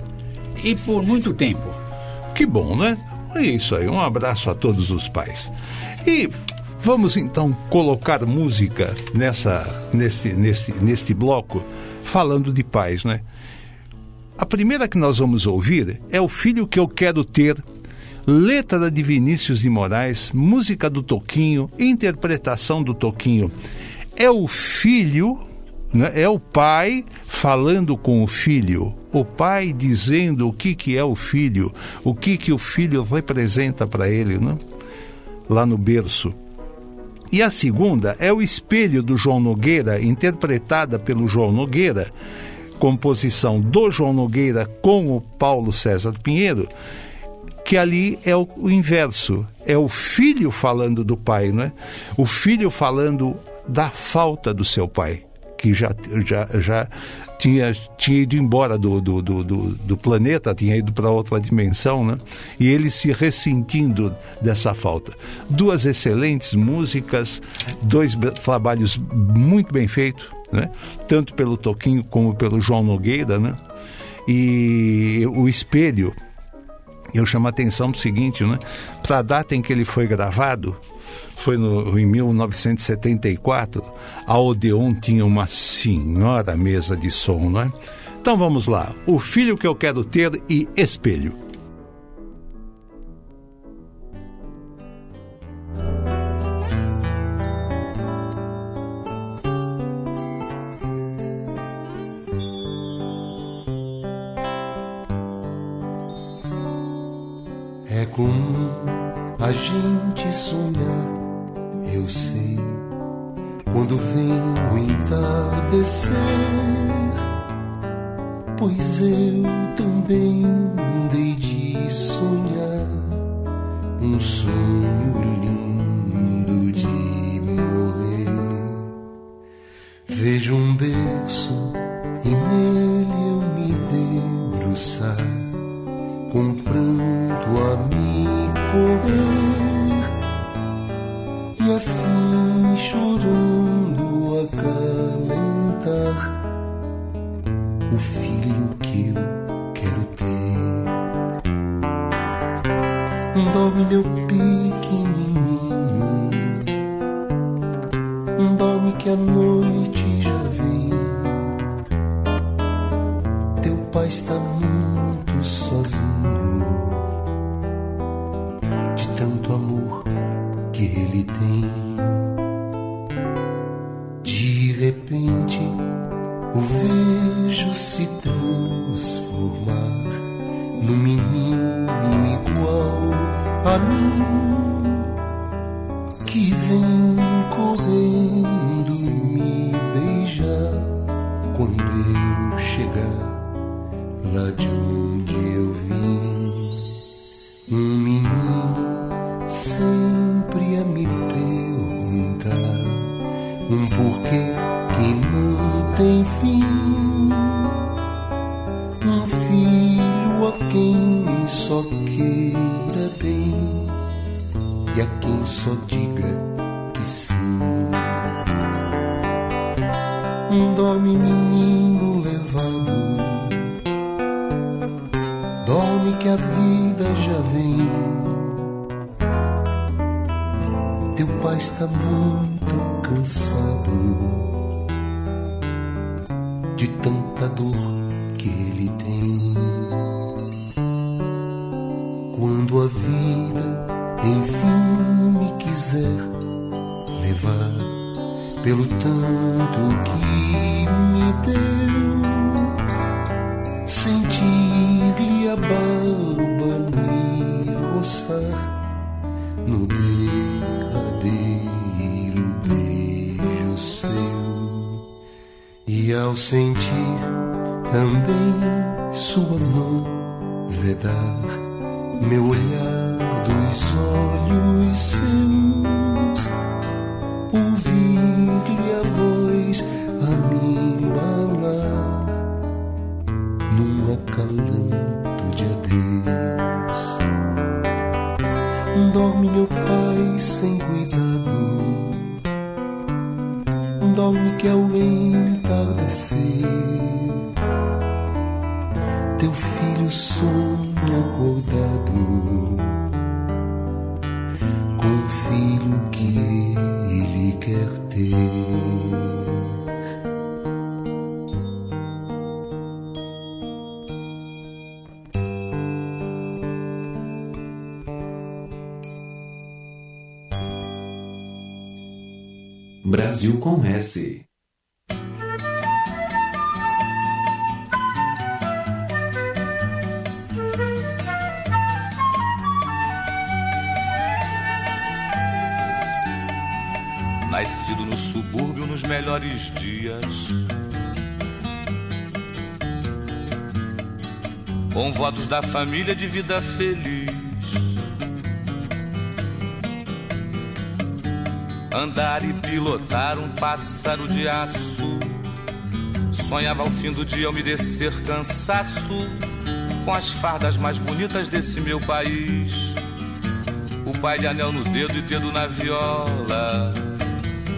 e 0.64 0.76
por 0.76 1.02
muito 1.04 1.34
tempo. 1.34 1.73
Que 2.36 2.46
bom, 2.46 2.76
né? 2.76 2.98
É 3.36 3.42
isso 3.42 3.76
aí. 3.76 3.88
Um 3.88 4.00
abraço 4.00 4.50
a 4.50 4.56
todos 4.56 4.92
os 4.92 5.08
pais. 5.08 5.52
E 6.06 6.30
vamos 6.80 7.16
então 7.18 7.54
colocar 7.70 8.26
música 8.26 8.94
nessa, 9.14 9.88
neste, 9.94 10.30
neste, 10.34 10.72
neste 10.74 11.14
bloco, 11.14 11.64
falando 12.04 12.52
de 12.52 12.64
pais, 12.64 13.04
né? 13.04 13.22
A 14.38 14.46
primeira 14.46 14.88
que 14.88 14.98
nós 14.98 15.20
vamos 15.20 15.46
ouvir 15.46 16.02
é 16.12 16.20
O 16.20 16.28
Filho 16.28 16.68
que 16.68 16.80
Eu 16.80 16.88
Quero 16.88 17.24
Ter, 17.24 17.64
letra 18.26 18.90
de 18.90 19.04
Vinícius 19.04 19.62
de 19.62 19.70
Moraes, 19.70 20.32
música 20.34 20.90
do 20.90 21.04
Toquinho, 21.04 21.70
interpretação 21.78 22.82
do 22.82 22.94
Toquinho. 22.94 23.52
É 24.16 24.30
o 24.30 24.48
filho? 24.48 25.40
É 26.14 26.28
o 26.28 26.40
pai 26.40 27.06
falando 27.24 27.96
com 27.96 28.24
o 28.24 28.28
filho, 28.28 28.96
o 29.12 29.24
pai 29.24 29.72
dizendo 29.72 30.48
o 30.48 30.54
que, 30.54 30.74
que 30.74 30.98
é 30.98 31.04
o 31.04 31.16
filho, 31.16 31.72
o 32.04 32.16
que, 32.16 32.36
que 32.38 32.52
o 32.52 32.58
filho 32.58 33.04
representa 33.04 33.86
para 33.86 34.10
ele, 34.10 34.40
né? 34.40 34.58
lá 35.50 35.66
no 35.66 35.78
berço. 35.78 36.34
E 37.32 37.42
a 37.42 37.50
segunda 37.50 38.16
é 38.20 38.32
o 38.32 38.42
espelho 38.42 39.02
do 39.02 39.18
João 39.18 39.40
Nogueira, 39.40 40.02
interpretada 40.02 41.00
pelo 41.00 41.28
João 41.28 41.52
Nogueira, 41.52 42.12
composição 42.80 43.60
do 43.60 43.90
João 43.90 44.14
Nogueira 44.14 44.66
com 44.82 45.16
o 45.16 45.22
Paulo 45.22 45.72
César 45.72 46.14
Pinheiro, 46.22 46.68
que 47.66 47.78
ali 47.78 48.20
é 48.26 48.36
o, 48.36 48.48
o 48.58 48.70
inverso, 48.70 49.46
é 49.66 49.78
o 49.78 49.88
filho 49.88 50.52
falando 50.52 51.04
do 51.04 51.16
pai, 51.16 51.52
não 51.52 51.64
é? 51.64 51.72
O 52.18 52.26
filho 52.26 52.70
falando 52.70 53.36
da 53.68 53.90
falta 53.90 54.54
do 54.54 54.66
seu 54.66 54.88
pai, 54.88 55.24
que 55.64 55.74
já, 55.74 55.96
já, 56.26 56.46
já 56.60 56.88
tinha, 57.40 57.74
tinha 57.98 58.18
ido 58.18 58.36
embora 58.36 58.78
do, 58.78 59.00
do, 59.00 59.22
do, 59.22 59.44
do, 59.44 59.96
planeta, 59.96 60.54
tinha 60.54 60.76
ido 60.76 60.92
para 60.92 61.10
outra 61.10 61.40
dimensão, 61.40 62.06
né? 62.06 62.18
E 62.60 62.68
ele 62.68 62.90
se 62.90 63.14
ressentindo 63.14 64.14
dessa 64.42 64.74
falta. 64.74 65.14
Duas 65.50 65.86
excelentes 65.86 66.54
músicas, 66.54 67.42
dois 67.82 68.14
trabalhos 68.44 68.98
muito 68.98 69.74
bem 69.74 69.88
feitos, 69.88 70.28
né? 70.52 70.70
Tanto 71.08 71.34
pelo 71.34 71.56
Toquinho 71.56 72.04
como 72.04 72.36
pelo 72.36 72.60
João 72.60 72.84
Nogueira, 72.84 73.40
né? 73.40 73.56
E 74.28 75.26
o 75.34 75.48
espelho, 75.48 76.14
eu 77.14 77.26
chamo 77.26 77.48
a 77.48 77.52
atenção 77.52 77.90
do 77.90 77.96
seguinte, 77.96 78.44
né? 78.44 78.60
Para 79.02 79.20
a 79.20 79.22
data 79.22 79.56
em 79.56 79.62
que 79.62 79.72
ele 79.72 79.86
foi 79.86 80.08
gravado, 80.08 80.76
foi 81.44 81.58
no, 81.58 82.00
em 82.00 82.06
1974, 82.06 83.84
a 84.26 84.40
Odeon 84.40 84.94
tinha 84.94 85.26
uma 85.26 85.46
senhora 85.46 86.56
mesa 86.56 86.96
de 86.96 87.12
som, 87.12 87.50
não 87.50 87.62
é? 87.62 87.74
Então 88.22 88.38
vamos 88.38 88.66
lá, 88.66 88.96
O 89.06 89.20
Filho 89.20 89.58
que 89.58 89.68
Eu 89.68 89.76
Quero 89.76 90.06
Ter 90.06 90.42
e 90.50 90.70
Espelho. 90.78 91.36
É 107.92 108.06
comum 108.06 108.70
a 109.40 109.52
gente 109.52 110.32
sonhar 110.32 111.13
quando 113.74 113.98
vem 113.98 114.30
o 114.72 114.78
entardecer. 114.78 116.14
Pois 118.58 119.00
eu 119.02 119.44
também 119.76 120.44
dei 121.12 121.33
Dorme 225.66 226.16
que 226.18 226.28
a 226.28 226.36
vida 226.36 227.06
já 227.16 227.40
vem. 227.52 227.78
Teu 231.16 231.28
pai 231.42 231.58
está 231.58 231.88
muito 231.88 233.02
cansado 233.04 233.92
de 236.76 236.88
tanta 236.88 237.48
dor 237.50 237.76
que 238.38 238.50
ele 238.50 238.90
tem. 238.98 239.54
Quando 242.38 242.82
a 242.82 242.88
vida 242.88 243.86
enfim 244.26 245.38
me 245.40 245.52
quiser 245.60 246.18
levar 247.22 247.72
pelo 248.64 248.86
tanto 248.88 249.82
que 250.04 250.18
me 251.12 251.34
deu, 251.46 252.22
sentir-lhe 253.88 254.23
ao 266.34 266.38
sentir 266.38 267.20
também 267.92 269.14
sua 269.14 269.60
mão 269.70 270.68
vedar 270.68 271.40
meu 272.28 272.48
olhar 272.48 273.18
dos 273.46 273.94
olhos 273.94 274.98
seus, 274.98 275.33
Brasil 323.44 323.60
com 323.60 323.86
S. 323.86 324.46
Nascido 337.52 338.06
no 338.06 338.16
subúrbio 338.16 338.86
nos 338.88 339.04
melhores 339.04 339.72
dias. 339.72 340.24
Com 344.94 345.12
votos 345.12 345.48
da 345.48 345.62
família 345.62 346.16
de 346.16 346.28
vida 346.28 346.62
feliz. 346.62 347.33
Andar 352.04 352.44
e 352.44 352.52
pilotar 352.52 353.40
um 353.40 353.48
pássaro 353.48 354.28
de 354.28 354.46
aço. 354.46 355.18
Sonhava 356.34 356.84
ao 356.84 356.92
fim 356.92 357.14
do 357.14 357.24
dia 357.24 357.50
umedecer 357.50 358.12
cansaço 358.24 359.30
com 360.04 360.14
as 360.14 360.30
fardas 360.30 360.76
mais 360.76 360.98
bonitas 360.98 361.48
desse 361.48 361.80
meu 361.80 362.02
país. 362.02 362.94
O 364.06 364.12
pai 364.20 364.38
de 364.38 364.48
anel 364.48 364.74
no 364.74 364.84
dedo 364.84 365.18
e 365.18 365.22
dedo 365.22 365.50
na 365.50 365.66
viola. 365.66 366.94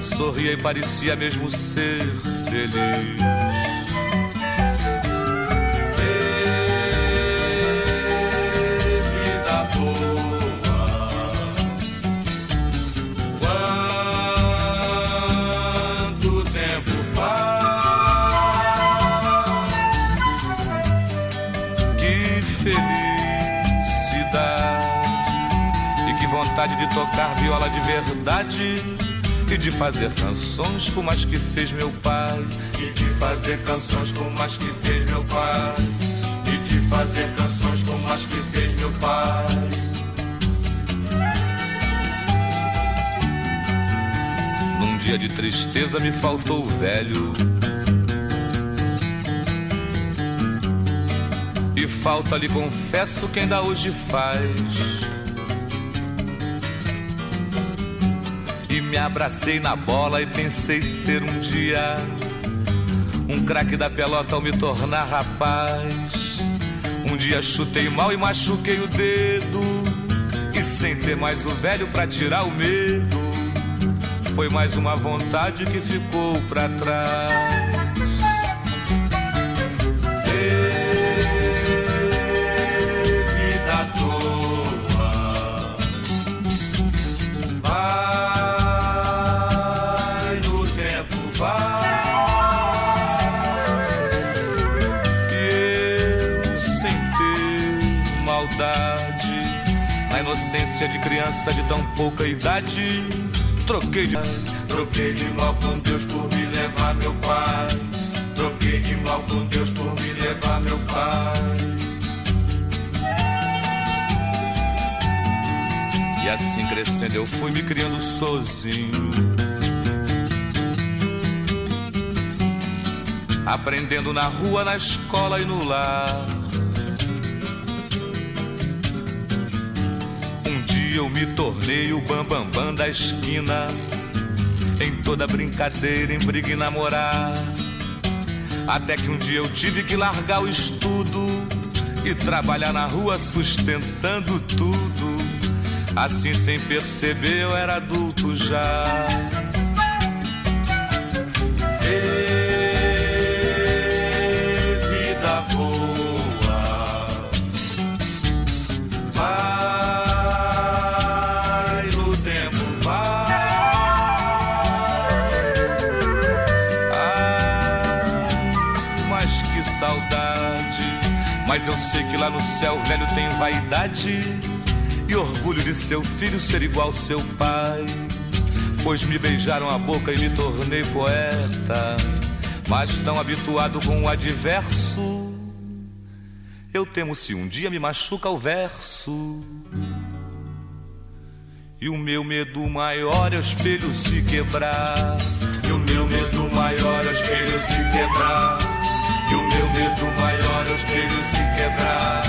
Sorria 0.01 0.53
e 0.53 0.57
parecia 0.57 1.15
mesmo 1.15 1.47
ser 1.47 2.15
feliz. 2.49 3.54
tocar 26.95 27.35
viola 27.35 27.69
de 27.69 27.81
verdade 27.81 28.77
e 29.51 29.57
de 29.57 29.69
fazer 29.69 30.09
canções 30.13 30.89
como 30.89 31.09
as 31.11 31.25
que 31.25 31.37
fez 31.37 31.73
meu 31.73 31.91
pai. 32.01 32.39
E 32.79 32.93
de 32.93 33.05
fazer 33.19 33.61
canções 33.63 34.11
como 34.13 34.41
as 34.41 34.55
que 34.55 34.71
fez 34.81 35.09
meu 35.09 35.21
pai. 35.25 35.75
E 36.47 36.57
de 36.69 36.79
fazer 36.87 37.29
canções 37.35 37.83
como 37.83 38.13
as 38.13 38.21
que 38.21 38.37
fez 38.53 38.73
meu 38.75 38.91
pai. 38.93 39.45
Num 44.79 44.97
dia 44.97 45.17
de 45.17 45.27
tristeza 45.27 45.99
me 45.99 46.13
faltou 46.13 46.63
o 46.63 46.69
velho. 46.69 47.33
E 51.75 51.85
falta 51.89 52.37
lhe 52.37 52.47
confesso 52.47 53.27
quem 53.27 53.43
ainda 53.43 53.61
hoje 53.61 53.91
faz 54.09 55.04
abracei 59.05 59.59
na 59.59 59.75
bola 59.75 60.21
e 60.21 60.25
pensei 60.25 60.81
ser 60.81 61.21
um 61.21 61.39
dia 61.39 61.97
um 63.29 63.43
craque 63.45 63.77
da 63.77 63.89
pelota 63.89 64.35
ao 64.35 64.41
me 64.41 64.51
tornar 64.51 65.05
rapaz. 65.05 66.39
Um 67.11 67.15
dia 67.15 67.41
chutei 67.41 67.89
mal 67.89 68.11
e 68.11 68.17
machuquei 68.17 68.79
o 68.79 68.87
dedo. 68.87 69.61
E 70.53 70.63
sem 70.63 70.95
ter 70.95 71.15
mais 71.15 71.45
o 71.45 71.49
velho 71.49 71.87
pra 71.87 72.07
tirar 72.07 72.43
o 72.45 72.51
medo, 72.51 73.17
foi 74.35 74.49
mais 74.49 74.77
uma 74.77 74.95
vontade 74.95 75.65
que 75.65 75.79
ficou 75.79 76.39
pra 76.49 76.69
trás. 76.69 77.64
Inocência 100.55 100.87
de 100.87 100.99
criança 100.99 101.53
de 101.53 101.63
tão 101.63 101.85
pouca 101.95 102.25
idade, 102.25 103.07
troquei 103.67 104.07
de. 104.07 104.15
Troquei 104.67 105.13
de 105.13 105.25
mal 105.31 105.53
com 105.55 105.77
Deus 105.79 106.03
por 106.05 106.27
me 106.33 106.45
levar 106.45 106.95
meu 106.95 107.13
pai. 107.15 107.67
Troquei 108.35 108.79
de 108.79 108.95
mal 108.97 109.21
com 109.23 109.45
Deus 109.45 109.69
por 109.71 109.93
me 109.95 110.13
levar 110.13 110.61
meu 110.61 110.77
pai. 110.79 111.33
E 116.23 116.29
assim 116.29 116.65
crescendo 116.67 117.15
eu 117.15 117.27
fui 117.27 117.51
me 117.51 117.61
criando 117.61 118.01
sozinho. 118.01 119.11
Aprendendo 123.45 124.11
na 124.11 124.27
rua, 124.27 124.63
na 124.63 124.75
escola 124.75 125.39
e 125.39 125.45
no 125.45 125.63
lar. 125.63 126.44
Eu 130.95 131.09
me 131.09 131.25
tornei 131.27 131.91
o 131.91 131.99
bambambam 131.99 132.49
bam, 132.51 132.65
bam 132.67 132.75
da 132.75 132.87
esquina. 132.87 133.67
Em 134.79 135.01
toda 135.01 135.27
brincadeira, 135.27 136.13
em 136.13 136.19
briga 136.19 136.51
e 136.51 136.55
namorar. 136.55 137.33
Até 138.67 138.95
que 138.95 139.09
um 139.09 139.17
dia 139.17 139.39
eu 139.39 139.49
tive 139.49 139.83
que 139.83 139.95
largar 139.95 140.41
o 140.41 140.47
estudo 140.47 141.19
e 142.03 142.15
trabalhar 142.15 142.71
na 142.71 142.85
rua 142.85 143.19
sustentando 143.19 144.39
tudo. 144.39 145.15
Assim, 145.95 146.33
sem 146.33 146.59
perceber, 146.59 147.43
eu 147.43 147.55
era 147.55 147.75
adulto 147.75 148.33
já. 148.33 149.07
Saudade. 169.65 170.83
Mas 171.47 171.67
eu 171.67 171.77
sei 171.77 172.03
que 172.05 172.17
lá 172.17 172.29
no 172.29 172.39
céu 172.39 172.81
velho 172.83 173.05
tem 173.13 173.27
vaidade 173.37 174.19
e 175.07 175.15
orgulho 175.15 175.63
de 175.63 175.75
seu 175.75 176.03
filho 176.03 176.39
ser 176.39 176.61
igual 176.63 176.91
seu 176.91 177.19
pai. 177.37 177.85
Pois 178.83 179.03
me 179.03 179.17
beijaram 179.17 179.69
a 179.69 179.77
boca 179.77 180.13
e 180.13 180.17
me 180.17 180.29
tornei 180.29 180.83
poeta. 180.85 181.97
Mas 182.67 182.97
tão 182.99 183.19
habituado 183.19 183.79
com 183.85 184.03
o 184.03 184.07
adverso, 184.07 185.33
eu 186.73 186.85
temo 186.85 187.15
se 187.15 187.35
um 187.35 187.47
dia 187.47 187.69
me 187.69 187.77
machuca 187.77 188.29
o 188.29 188.37
verso. 188.37 189.41
E 191.79 191.89
o 191.89 191.97
meu 191.97 192.23
medo 192.23 192.67
maior 192.67 193.31
é 193.33 193.37
o 193.37 193.41
espelho 193.41 193.93
se 193.93 194.21
quebrar. 194.23 195.17
E 195.67 195.71
o 195.71 195.77
meu 195.77 196.07
medo 196.07 196.49
maior 196.55 197.05
é 197.05 197.09
o 197.09 197.11
espelho 197.11 197.59
se 197.59 197.75
quebrar. 197.91 198.74
E 199.29 199.33
o 199.35 199.41
meu 199.41 199.67
medo 199.71 200.05
maior 200.19 200.67
é 200.67 200.71
o 200.71 200.75
espelho 200.75 201.23
se 201.23 201.43
quebrar. 201.55 202.21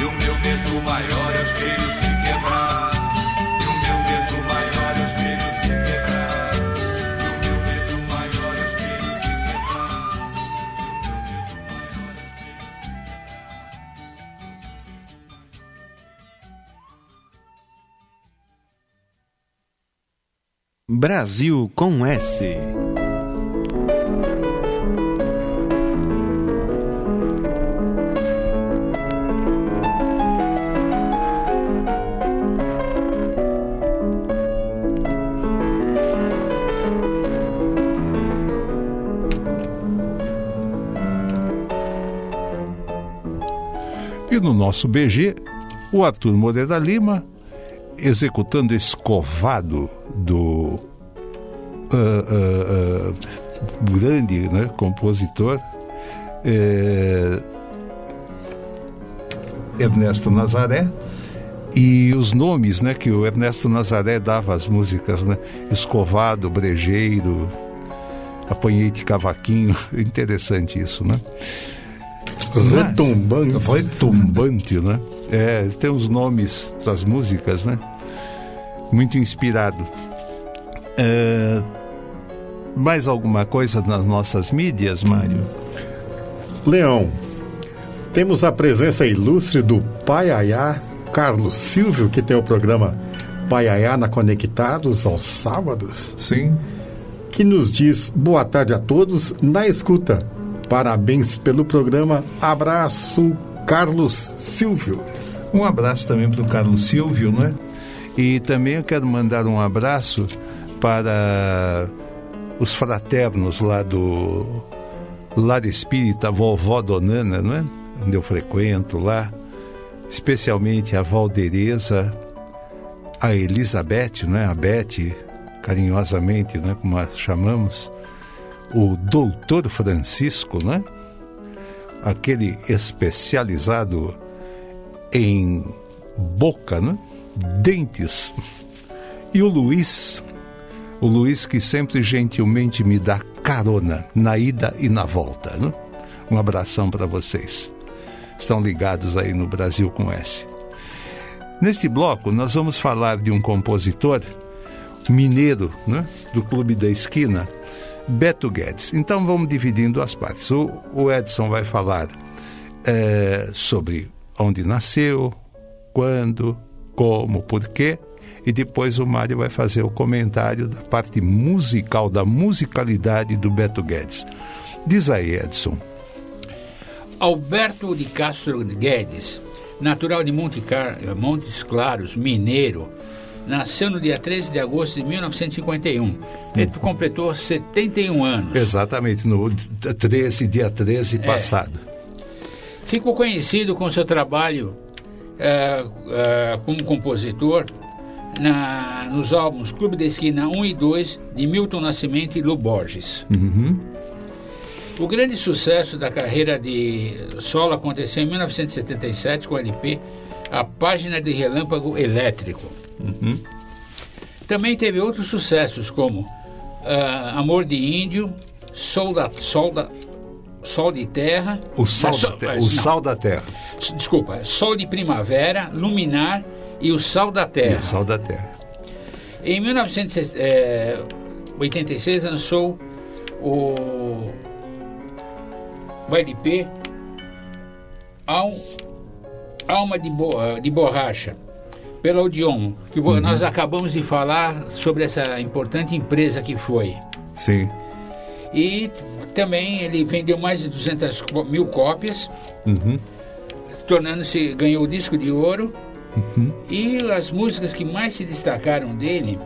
E 0.00 0.04
o 0.04 0.12
meu 0.12 0.38
medo 0.38 0.82
maior 0.82 1.34
é 1.34 1.38
o 1.38 1.42
espelho 1.42 1.90
se 1.90 2.10
quebrar. 2.24 2.90
E 3.60 3.64
o 3.64 3.74
meu 3.82 3.98
medo 4.04 4.36
maior 4.48 4.92
é 4.96 5.02
espelho 5.06 5.50
se 5.60 5.72
quebrar. 5.84 6.54
E 7.20 7.26
o 7.26 7.34
meu 7.44 7.56
medo 7.66 7.96
maior 8.08 8.54
é 8.54 8.58
espelho 8.66 9.12
se 9.20 9.32
quebrar. 9.46 10.00
Brasil 20.88 21.70
com 21.74 22.06
S. 22.06 22.89
no 44.40 44.54
nosso 44.54 44.88
BG, 44.88 45.36
o 45.92 46.04
Arthur 46.04 46.32
Moreira 46.32 46.78
Lima 46.78 47.24
executando 47.98 48.74
Escovado 48.74 49.90
do 50.14 50.78
ah, 51.92 52.24
ah, 52.28 53.12
ah, 53.12 53.90
grande 53.90 54.48
né, 54.48 54.70
compositor 54.76 55.60
eh, 56.44 57.42
Ernesto 59.78 60.30
Nazaré 60.30 60.88
e 61.74 62.14
os 62.14 62.32
nomes 62.32 62.80
né, 62.80 62.94
que 62.94 63.10
o 63.10 63.26
Ernesto 63.26 63.68
Nazaré 63.68 64.18
dava 64.18 64.54
às 64.54 64.66
músicas, 64.66 65.22
né? 65.22 65.38
Escovado, 65.70 66.50
Brejeiro, 66.50 67.48
Apanhei-te 68.48 69.04
Cavaquinho, 69.04 69.76
interessante 69.96 70.80
isso, 70.80 71.04
né? 71.04 71.14
Retumbante. 72.54 73.70
Retumbante, 73.70 74.80
né? 74.80 75.00
É, 75.30 75.68
tem 75.78 75.90
os 75.90 76.08
nomes 76.08 76.72
das 76.84 77.04
músicas, 77.04 77.64
né? 77.64 77.78
Muito 78.92 79.18
inspirado. 79.18 79.84
É, 80.96 81.62
mais 82.76 83.06
alguma 83.06 83.44
coisa 83.44 83.80
nas 83.80 84.04
nossas 84.04 84.50
mídias, 84.50 85.04
Mário? 85.04 85.42
Leão, 86.66 87.10
temos 88.12 88.42
a 88.42 88.50
presença 88.50 89.06
ilustre 89.06 89.62
do 89.62 89.80
Paiaiá, 90.04 90.80
Carlos 91.12 91.54
Silvio, 91.54 92.08
que 92.08 92.20
tem 92.20 92.36
o 92.36 92.42
programa 92.42 92.96
Paiaiá 93.48 93.96
na 93.96 94.08
Conectados 94.08 95.06
aos 95.06 95.22
sábados, 95.22 96.14
Sim. 96.18 96.56
que 97.30 97.44
nos 97.44 97.72
diz 97.72 98.12
boa 98.14 98.44
tarde 98.44 98.74
a 98.74 98.78
todos 98.78 99.34
na 99.40 99.66
escuta. 99.66 100.26
Parabéns 100.70 101.36
pelo 101.36 101.64
programa. 101.64 102.24
Abraço, 102.40 103.36
Carlos 103.66 104.14
Silvio. 104.14 105.02
Um 105.52 105.64
abraço 105.64 106.06
também 106.06 106.30
para 106.30 106.42
o 106.42 106.46
Carlos 106.46 106.84
Silvio, 106.86 107.32
não 107.32 107.44
é? 107.44 107.52
E 108.16 108.38
também 108.38 108.74
eu 108.74 108.84
quero 108.84 109.04
mandar 109.04 109.48
um 109.48 109.60
abraço 109.60 110.28
para 110.80 111.90
os 112.60 112.72
fraternos 112.72 113.60
lá 113.60 113.82
do 113.82 114.46
Lar 115.36 115.64
Espírita 115.64 116.30
Vovó 116.30 116.80
Donana, 116.80 117.42
não 117.42 117.54
é? 117.54 117.64
Onde 118.06 118.16
eu 118.16 118.22
frequento 118.22 118.96
lá, 118.96 119.32
especialmente 120.08 120.96
a 120.96 121.02
Valdereza, 121.02 122.16
a 123.20 123.34
Elizabeth, 123.34 124.24
é? 124.36 124.44
A 124.44 124.54
Beth, 124.54 125.16
carinhosamente, 125.62 126.58
né? 126.58 126.76
Como 126.80 126.96
a 126.96 127.08
chamamos, 127.08 127.90
o 128.74 128.96
Doutor 128.96 129.68
Francisco, 129.68 130.64
né? 130.64 130.82
Aquele 132.02 132.56
especializado 132.68 134.14
em 135.12 135.64
boca, 136.16 136.80
né? 136.80 136.96
dentes. 137.62 138.32
E 139.32 139.42
o 139.42 139.48
Luiz, 139.48 140.22
O 141.00 141.06
Luiz 141.06 141.46
que 141.46 141.60
sempre 141.60 142.02
gentilmente 142.02 142.84
me 142.84 142.98
dá 142.98 143.20
carona 143.42 144.06
na 144.14 144.36
ida 144.36 144.74
e 144.78 144.88
na 144.88 145.04
volta. 145.06 145.56
Né? 145.56 145.72
Um 146.30 146.36
abração 146.36 146.90
para 146.90 147.06
vocês. 147.06 147.72
Estão 148.38 148.60
ligados 148.60 149.16
aí 149.16 149.32
no 149.32 149.46
Brasil 149.46 149.90
com 149.90 150.12
S. 150.12 150.46
Neste 151.60 151.88
bloco, 151.88 152.30
nós 152.30 152.54
vamos 152.54 152.78
falar 152.78 153.16
de 153.16 153.30
um 153.30 153.40
compositor 153.40 154.20
mineiro 155.08 155.72
né, 155.86 156.06
do 156.34 156.42
Clube 156.42 156.74
da 156.74 156.88
Esquina, 156.88 157.48
Beto 158.10 158.50
Guedes. 158.50 158.92
Então 158.92 159.24
vamos 159.24 159.48
dividindo 159.48 160.02
as 160.02 160.14
partes. 160.14 160.50
O, 160.50 160.70
o 160.92 161.10
Edson 161.10 161.48
vai 161.48 161.64
falar 161.64 162.08
é, 162.84 163.48
sobre 163.52 164.10
onde 164.38 164.64
nasceu, 164.64 165.32
quando, 165.92 166.56
como, 166.94 167.42
porquê. 167.42 167.98
E 168.44 168.52
depois 168.52 168.98
o 168.98 169.06
Mário 169.06 169.38
vai 169.38 169.50
fazer 169.50 169.82
o 169.82 169.90
comentário 169.90 170.66
da 170.66 170.80
parte 170.80 171.20
musical, 171.20 172.08
da 172.08 172.24
musicalidade 172.24 173.36
do 173.36 173.50
Beto 173.50 173.82
Guedes. 173.82 174.26
Diz 174.86 175.10
aí, 175.10 175.34
Edson. 175.36 175.76
Alberto 177.18 177.94
de 177.94 178.06
Castro 178.06 178.64
Guedes, 178.64 179.42
natural 179.78 180.24
de 180.24 180.32
Monte 180.32 180.62
Car 180.62 180.96
Montes 181.14 181.62
Claros, 181.62 182.16
mineiro, 182.16 182.88
nasceu 183.46 183.90
no 183.90 184.00
dia 184.00 184.18
13 184.18 184.50
de 184.52 184.58
agosto 184.58 184.96
de 184.96 185.04
1951. 185.04 186.18
Ele 186.56 186.66
completou 186.80 187.34
71 187.34 188.24
anos. 188.24 188.54
Exatamente, 188.54 189.26
no 189.26 189.50
13, 189.98 190.46
dia 190.46 190.70
13 190.70 191.16
É. 191.16 191.18
passado. 191.26 191.78
Ficou 192.86 193.14
conhecido 193.14 193.74
com 193.74 193.90
seu 193.90 194.04
trabalho 194.04 194.76
eh, 195.38 195.84
eh, 196.10 196.60
como 196.66 196.82
compositor 196.84 197.64
na- 198.38 199.08
nos 199.10 199.32
álbuns 199.32 199.72
Clube 199.72 199.96
da 199.96 200.04
Esquina 200.04 200.48
1 200.48 200.64
e 200.66 200.74
2 200.74 201.18
de 201.34 201.46
Milton 201.46 201.80
Nascimento 201.80 202.36
e 202.36 202.42
Lu 202.42 202.56
Borges. 202.56 203.24
O 204.98 205.06
grande 205.06 205.36
sucesso 205.36 205.96
da 205.96 206.10
carreira 206.10 206.58
de 206.58 207.14
solo 207.38 207.72
aconteceu 207.72 208.22
em 208.22 208.26
1977 208.26 209.48
com 209.48 209.54
o 209.54 209.58
LP 209.58 209.98
A 210.50 210.64
Página 210.64 211.20
de 211.20 211.32
Relâmpago 211.32 211.96
Elétrico. 211.96 212.60
Também 214.46 214.76
teve 214.76 215.00
outros 215.00 215.28
sucessos 215.28 215.90
como 215.90 216.26
ah, 216.84 217.38
Amor 217.38 217.64
de 217.64 217.76
Índio, 218.02 218.30
Sol 218.72 219.12
da, 219.14 219.30
Sol 219.40 219.70
da 219.72 219.88
Sol 220.62 220.92
de 220.92 221.06
Terra, 221.06 221.58
O 221.76 221.86
sal, 221.86 222.10
da 222.12 222.18
Sol- 222.18 222.32
terra, 222.36 222.52
ah, 222.54 222.58
o 222.58 222.70
sal 222.70 223.00
da 223.00 223.16
terra. 223.16 223.44
Desculpa, 223.96 224.44
Sol 224.44 224.76
de 224.76 224.86
Primavera, 224.86 225.70
Luminar 225.72 226.44
e 226.80 226.92
o 226.92 226.98
Sal 226.98 227.30
da 227.30 227.42
E 227.42 227.46
Terra. 227.46 227.80
o 227.80 227.84
sal 227.84 228.04
da 228.04 228.18
terra. 228.18 228.50
Em 229.42 229.58
1986 229.60 232.24
lançou 232.24 232.78
o, 233.40 233.74
o 236.10 236.16
LP 236.16 236.66
Al, 238.26 238.52
Alma 239.70 239.98
de, 239.98 240.10
Bo- 240.10 240.58
de 240.60 240.70
Borracha, 240.70 241.36
pela 242.02 242.22
Odeon, 242.22 242.72
que 242.92 243.00
vo- 243.00 243.20
nós 243.20 243.42
acabamos 243.42 243.92
de 243.92 244.02
falar 244.02 244.66
sobre 244.70 245.04
essa 245.04 245.40
importante 245.40 245.94
empresa 245.94 246.42
que 246.42 246.56
foi. 246.56 246.94
Sim. 247.34 247.68
E 248.52 248.90
também 249.34 249.82
ele 249.82 250.04
vendeu 250.04 250.36
mais 250.38 250.60
de 250.60 250.68
200 250.68 251.20
co- 251.22 251.44
mil 251.44 251.66
cópias, 251.66 252.28
tornando-se, 253.86 254.54
ganhou 254.54 254.84
o 254.84 254.88
disco 254.88 255.16
de 255.16 255.30
ouro. 255.30 255.72
E 256.68 256.98
as 257.12 257.30
músicas 257.30 257.72
que 257.72 257.84
mais 257.84 258.14
se 258.14 258.24
destacaram 258.24 258.96
dele 258.96 259.38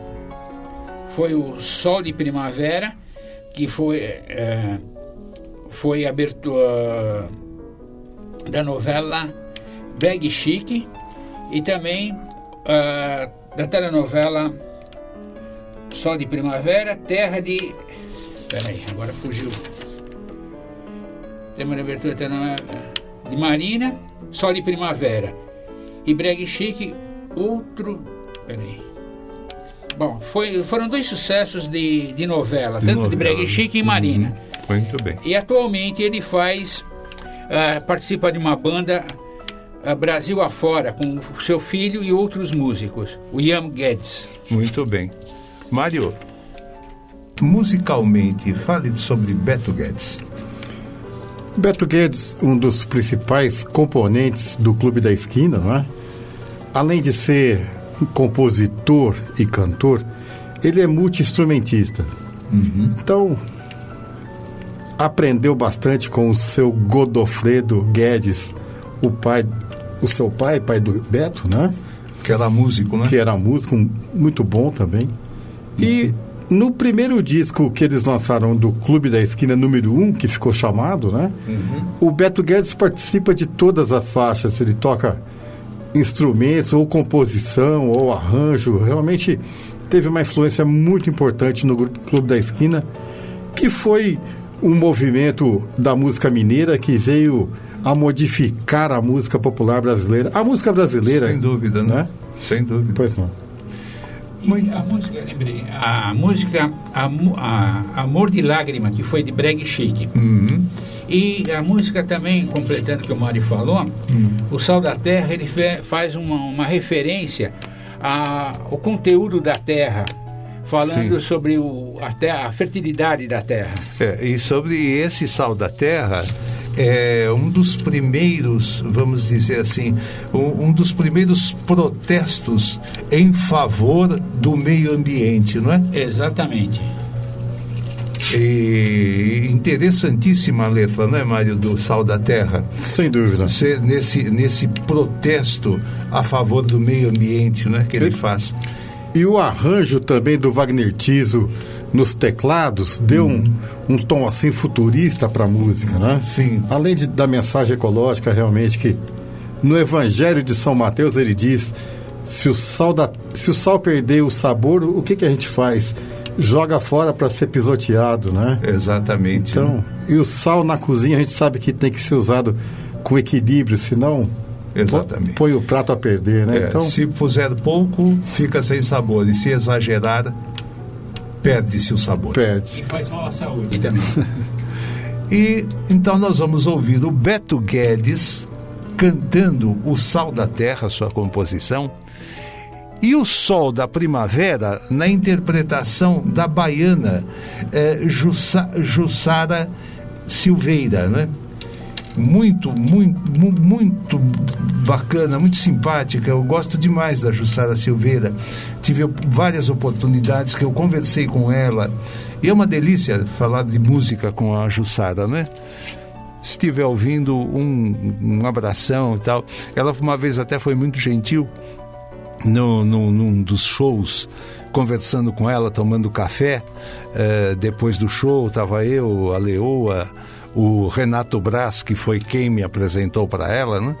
foi 1.15 1.33
o 1.35 1.61
Sol 1.61 2.01
de 2.01 2.11
Primavera, 2.11 2.93
que 3.53 3.67
foi, 3.67 3.97
eh, 3.99 4.77
foi 5.69 6.05
abertura 6.05 7.29
da 8.49 8.63
novela 8.63 9.31
Brag 9.99 10.29
Chic 10.29 10.87
e 11.51 11.61
também 11.61 12.17
ah, 12.65 13.29
da 13.55 13.67
telenovela 13.67 14.53
Sol 15.91 16.17
de 16.17 16.25
Primavera, 16.25 16.95
Terra 16.95 17.39
de. 17.39 17.73
Peraí, 18.49 18.83
agora 18.89 19.13
fugiu. 19.13 19.49
Tema 21.55 21.75
de 21.75 21.81
abertura 21.81 22.15
de 22.15 23.37
Marina, 23.37 23.95
Sol 24.31 24.53
de 24.53 24.61
Primavera. 24.61 25.33
E 26.05 26.13
Brag 26.13 26.45
Chic, 26.45 26.93
outro. 27.35 28.03
Peraí. 28.45 28.81
Bom, 29.97 30.19
foi, 30.19 30.61
foram 30.65 30.89
dois 30.89 31.07
sucessos 31.07 31.69
de, 31.69 32.11
de 32.11 32.27
novela, 32.27 32.81
De 32.81 32.87
tanto 32.87 33.09
de 33.09 33.15
novela. 33.15 33.35
Brag 33.35 33.47
Chic 33.47 33.75
e 33.75 33.83
Marina. 33.83 34.35
Uhum. 34.69 34.75
Muito 34.75 35.01
bem. 35.01 35.17
E 35.23 35.35
atualmente 35.35 36.03
ele 36.03 36.21
faz, 36.21 36.83
ah, 37.49 37.79
participa 37.79 38.31
de 38.31 38.37
uma 38.37 38.55
banda 38.55 39.05
Brasil 39.93 40.41
afora, 40.41 40.93
com 40.93 41.19
o 41.37 41.43
seu 41.43 41.59
filho 41.59 42.03
e 42.03 42.11
outros 42.11 42.51
músicos, 42.51 43.19
o 43.31 43.39
Ian 43.39 43.69
Guedes. 43.69 44.27
Muito 44.49 44.85
bem. 44.85 45.11
Mário, 45.69 46.13
musicalmente, 47.41 48.53
fale 48.53 48.97
sobre 48.97 49.33
Beto 49.33 49.73
Guedes. 49.73 50.17
Beto 51.57 51.85
Guedes, 51.85 52.37
um 52.41 52.57
dos 52.57 52.85
principais 52.85 53.63
componentes 53.63 54.55
do 54.57 54.73
Clube 54.73 54.99
da 54.99 55.11
Esquina, 55.11 55.57
não 55.57 55.75
é? 55.75 55.85
além 56.75 57.01
de 57.01 57.13
ser 57.13 57.65
compositor 58.13 59.15
e 59.39 59.45
cantor, 59.45 60.05
ele 60.61 60.81
é 60.81 60.87
multi-instrumentista. 60.87 62.05
Então, 62.99 63.37
aprendeu 64.97 65.55
bastante 65.55 66.09
com 66.09 66.29
o 66.29 66.35
seu 66.35 66.69
Godofredo 66.71 67.81
Guedes, 67.93 68.53
o 69.01 69.09
pai, 69.09 69.45
o 70.01 70.07
seu 70.07 70.29
pai, 70.29 70.59
pai 70.59 70.79
do 70.79 71.01
Beto, 71.09 71.47
né? 71.47 71.73
Que 72.23 72.31
era 72.31 72.49
músico, 72.49 72.97
né? 72.97 73.07
que 73.07 73.17
era 73.17 73.37
músico 73.37 73.75
muito 74.13 74.43
bom 74.43 74.71
também. 74.71 75.09
E 75.77 76.13
no 76.49 76.71
primeiro 76.71 77.21
disco 77.21 77.69
que 77.71 77.83
eles 77.83 78.05
lançaram 78.05 78.55
do 78.55 78.71
Clube 78.71 79.09
da 79.09 79.19
Esquina 79.19 79.55
número 79.55 79.93
1, 79.93 80.13
que 80.13 80.27
ficou 80.27 80.53
chamado, 80.53 81.11
né? 81.11 81.31
O 81.99 82.11
Beto 82.11 82.43
Guedes 82.43 82.73
participa 82.73 83.33
de 83.33 83.45
todas 83.45 83.91
as 83.91 84.09
faixas, 84.09 84.59
ele 84.61 84.73
toca 84.73 85.19
instrumentos, 85.93 86.73
ou 86.73 86.85
composição, 86.85 87.89
ou 87.89 88.11
arranjo. 88.11 88.77
Realmente 88.77 89.39
teve 89.89 90.07
uma 90.07 90.21
influência 90.21 90.65
muito 90.65 91.09
importante 91.09 91.65
no 91.65 91.75
grupo 91.75 91.99
Clube 92.01 92.27
da 92.27 92.37
Esquina, 92.37 92.83
que 93.55 93.69
foi 93.69 94.19
um 94.61 94.75
movimento 94.75 95.63
da 95.77 95.95
música 95.95 96.29
mineira 96.29 96.77
que 96.77 96.97
veio 96.97 97.49
a 97.85 97.93
modificar 97.95 98.91
a 98.91 99.01
música 99.01 99.37
popular 99.39 99.79
brasileira. 99.81 100.31
A 100.33 100.43
música 100.43 100.73
brasileira. 100.73 101.27
Sem 101.27 101.39
dúvida, 101.39 101.83
né? 101.83 101.95
né? 101.95 102.07
Sem 102.39 102.63
dúvida. 102.63 102.91
Pois 102.95 103.15
não. 103.17 103.29
E 104.43 104.69
a 104.71 104.79
música, 104.79 105.19
lembrei, 105.25 105.63
a 105.71 106.13
música 106.13 106.69
Amo- 106.93 107.35
a- 107.37 107.83
Amor 107.95 108.29
de 108.29 108.41
Lágrima, 108.43 108.91
que 108.91 109.01
foi 109.01 109.23
de 109.23 109.31
Breg 109.31 109.65
Chic. 109.65 110.07
E 111.07 111.51
a 111.51 111.61
música 111.63 112.03
também, 112.03 112.45
completando 112.47 113.03
o 113.03 113.05
que 113.07 113.13
o 113.13 113.15
Mário 113.15 113.41
falou, 113.43 113.85
o 114.51 114.59
Sal 114.59 114.81
da 114.81 114.95
Terra, 114.95 115.33
ele 115.33 115.47
fe- 115.47 115.81
faz 115.83 116.15
uma, 116.15 116.35
uma 116.35 116.65
referência 116.65 117.53
ao 117.99 118.77
conteúdo 118.77 119.39
da 119.41 119.55
terra, 119.55 120.05
falando 120.65 121.15
Sim. 121.15 121.19
sobre 121.21 121.57
o, 121.57 121.95
a, 122.01 122.11
terra, 122.13 122.47
a 122.47 122.51
fertilidade 122.51 123.27
da 123.27 123.41
terra. 123.41 123.73
É, 123.99 124.23
e 124.25 124.37
sobre 124.37 124.75
esse 124.99 125.27
sal 125.27 125.55
da 125.55 125.69
terra, 125.69 126.23
é 126.77 127.29
um 127.31 127.49
dos 127.49 127.75
primeiros, 127.75 128.83
vamos 128.87 129.27
dizer 129.29 129.59
assim, 129.61 129.95
um, 130.33 130.65
um 130.65 130.71
dos 130.73 130.91
primeiros 130.91 131.51
protestos 131.65 132.79
em 133.11 133.33
favor 133.33 134.07
do 134.19 134.55
meio 134.57 134.93
ambiente, 134.93 135.59
não 135.59 135.71
é? 135.71 135.81
Exatamente. 135.93 136.81
E 138.33 139.47
interessantíssima 139.51 140.65
a 140.65 140.67
letra, 140.67 141.07
não 141.07 141.17
é, 141.17 141.23
Mário, 141.23 141.55
do 141.55 141.77
Sal 141.77 142.03
da 142.03 142.17
Terra? 142.17 142.65
Sem 142.81 143.09
dúvida. 143.11 143.47
Você, 143.47 143.77
nesse, 143.77 144.23
nesse 144.23 144.67
protesto 144.67 145.79
a 146.11 146.23
favor 146.23 146.63
do 146.63 146.79
meio 146.79 147.09
ambiente, 147.09 147.69
né, 147.69 147.85
que 147.87 147.97
ele 147.97 148.05
Ele- 148.07 148.15
faz. 148.17 148.53
E 149.13 149.25
o 149.25 149.37
arranjo 149.37 149.99
também 149.99 150.37
do 150.37 150.51
Wagner 150.51 150.91
Tiso 150.91 151.47
nos 151.95 152.13
teclados 152.13 152.99
deu 152.99 153.25
um, 153.25 153.43
um 153.87 153.97
tom 153.97 154.27
assim 154.27 154.51
futurista 154.51 155.27
para 155.29 155.45
a 155.45 155.47
música, 155.47 155.97
né? 155.97 156.21
Sim. 156.23 156.61
Além 156.69 156.95
de, 156.95 157.07
da 157.07 157.25
mensagem 157.25 157.73
ecológica, 157.73 158.31
realmente, 158.33 158.77
que 158.77 158.97
no 159.63 159.77
Evangelho 159.77 160.43
de 160.43 160.53
São 160.53 160.75
Mateus 160.75 161.17
ele 161.17 161.33
diz: 161.33 161.73
se 162.25 162.49
o 162.49 162.53
sal, 162.53 162.93
da, 162.93 163.09
se 163.33 163.49
o 163.49 163.53
sal 163.53 163.79
perder 163.79 164.23
o 164.23 164.29
sabor, 164.29 164.83
o 164.83 165.01
que, 165.01 165.15
que 165.15 165.25
a 165.25 165.29
gente 165.29 165.47
faz? 165.47 165.95
Joga 166.37 166.81
fora 166.81 167.13
para 167.13 167.29
ser 167.29 167.47
pisoteado, 167.47 168.31
né? 168.33 168.59
Exatamente. 168.61 169.57
né? 169.57 169.63
Então, 169.63 169.85
e 170.09 170.15
o 170.15 170.25
sal 170.25 170.65
na 170.65 170.77
cozinha 170.77 171.15
a 171.15 171.19
gente 171.21 171.31
sabe 171.31 171.59
que 171.59 171.71
tem 171.71 171.89
que 171.89 172.01
ser 172.01 172.15
usado 172.15 172.57
com 173.03 173.17
equilíbrio, 173.17 173.77
senão 173.77 174.27
Exatamente. 174.75 175.31
põe 175.31 175.53
o 175.53 175.61
prato 175.61 175.93
a 175.93 175.95
perder, 175.95 176.45
né? 176.45 176.57
É, 176.57 176.67
então, 176.67 176.81
Se 176.81 177.07
puser 177.07 177.55
pouco, 177.55 178.17
fica 178.25 178.61
sem 178.61 178.81
sabor. 178.81 179.25
E 179.29 179.33
se 179.33 179.49
exagerar, 179.49 180.33
perde-se 181.45 181.93
o 181.93 181.97
sabor. 181.97 182.33
Perde. 182.33 182.83
Faz 182.89 183.07
mal 183.09 183.27
à 183.27 183.31
saúde 183.31 183.79
também. 183.79 184.01
E 185.31 185.65
então 185.89 186.19
nós 186.19 186.37
vamos 186.37 186.67
ouvir 186.67 187.03
o 187.03 187.09
Beto 187.09 187.57
Guedes 187.59 188.47
cantando 188.95 189.75
O 189.83 189.97
Sal 189.97 190.31
da 190.31 190.45
Terra, 190.45 190.87
sua 190.87 191.09
composição, 191.09 191.89
e 193.01 193.15
o 193.15 193.25
Sol 193.25 193.71
da 193.71 193.87
Primavera 193.87 194.83
na 194.87 195.07
interpretação 195.07 196.23
da 196.23 196.47
baiana 196.47 197.23
eh, 197.73 198.01
Jussa, 198.05 198.69
Jussara 198.77 199.67
Silveira, 200.27 201.07
né? 201.07 201.27
Muito, 202.17 202.71
muito, 202.71 203.19
mu- 203.39 203.51
muito 203.51 204.17
bacana, 204.85 205.37
muito 205.37 205.57
simpática. 205.57 206.29
Eu 206.31 206.41
gosto 206.43 206.77
demais 206.77 207.19
da 207.19 207.31
Jussara 207.31 207.75
Silveira. 207.75 208.33
Tive 208.81 209.03
várias 209.27 209.69
oportunidades 209.69 210.55
que 210.55 210.63
eu 210.63 210.71
conversei 210.71 211.27
com 211.27 211.51
ela. 211.51 211.91
E 212.41 212.49
é 212.49 212.53
uma 212.53 212.67
delícia 212.67 213.25
falar 213.37 213.63
de 213.63 213.79
música 213.79 214.31
com 214.31 214.55
a 214.55 214.69
Jussara, 214.69 215.27
né? 215.27 215.47
Se 216.41 216.51
estiver 216.51 216.85
ouvindo, 216.85 217.35
um, 217.35 218.15
um 218.21 218.45
abração 218.45 219.15
e 219.15 219.19
tal. 219.19 219.43
Ela 219.75 219.91
uma 219.99 220.15
vez 220.15 220.37
até 220.39 220.57
foi 220.59 220.75
muito 220.75 220.99
gentil 220.99 221.49
no, 222.45 222.85
no, 222.85 223.11
num 223.11 223.41
dos 223.41 223.63
shows, 223.63 224.29
conversando 224.71 225.33
com 225.33 225.49
ela, 225.49 225.71
tomando 225.71 226.09
café. 226.09 226.61
Eh, 227.15 227.55
depois 227.59 227.97
do 227.97 228.07
show, 228.07 228.47
estava 228.47 228.85
eu, 228.85 229.33
a 229.33 229.37
Leoa, 229.39 230.07
o 230.55 230.87
Renato 230.87 231.39
Brás, 231.41 231.83
que 231.83 231.93
foi 231.93 232.19
quem 232.19 232.49
me 232.49 232.63
apresentou 232.63 233.27
para 233.27 233.53
ela, 233.53 233.81
né? 233.81 233.95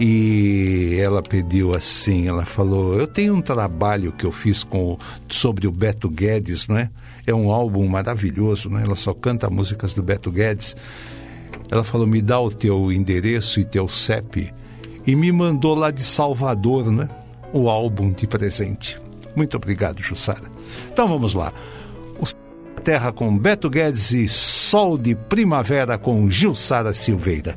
E 0.00 0.98
ela 1.00 1.22
pediu 1.22 1.74
assim, 1.74 2.26
ela 2.26 2.44
falou, 2.44 2.98
eu 2.98 3.06
tenho 3.06 3.36
um 3.36 3.40
trabalho 3.40 4.10
que 4.10 4.26
eu 4.26 4.32
fiz 4.32 4.64
com, 4.64 4.98
sobre 5.28 5.68
o 5.68 5.70
Beto 5.70 6.10
Guedes, 6.10 6.66
não 6.66 6.76
é? 6.76 6.90
É 7.24 7.32
um 7.32 7.52
álbum 7.52 7.86
maravilhoso, 7.86 8.68
né? 8.68 8.82
Ela 8.84 8.96
só 8.96 9.14
canta 9.14 9.48
músicas 9.48 9.94
do 9.94 10.02
Beto 10.02 10.30
Guedes. 10.32 10.76
Ela 11.70 11.84
falou, 11.84 12.06
me 12.06 12.20
dá 12.20 12.40
o 12.40 12.50
teu 12.50 12.90
endereço 12.90 13.60
e 13.60 13.64
teu 13.64 13.86
CEP. 13.86 14.52
E 15.06 15.14
me 15.14 15.30
mandou 15.30 15.74
lá 15.74 15.92
de 15.92 16.02
Salvador, 16.02 16.90
né? 16.90 17.08
O 17.52 17.68
álbum 17.68 18.10
de 18.10 18.26
presente. 18.26 18.98
Muito 19.36 19.56
obrigado, 19.56 20.02
Jussara. 20.02 20.50
Então 20.92 21.06
vamos 21.06 21.34
lá. 21.34 21.52
Terra 22.82 23.12
com 23.12 23.36
Beto 23.38 23.70
Guedes 23.70 24.10
e 24.12 24.28
Sol 24.28 24.98
de 24.98 25.14
Primavera 25.14 25.96
com 25.96 26.28
Gilsara 26.28 26.92
Silveira. 26.92 27.56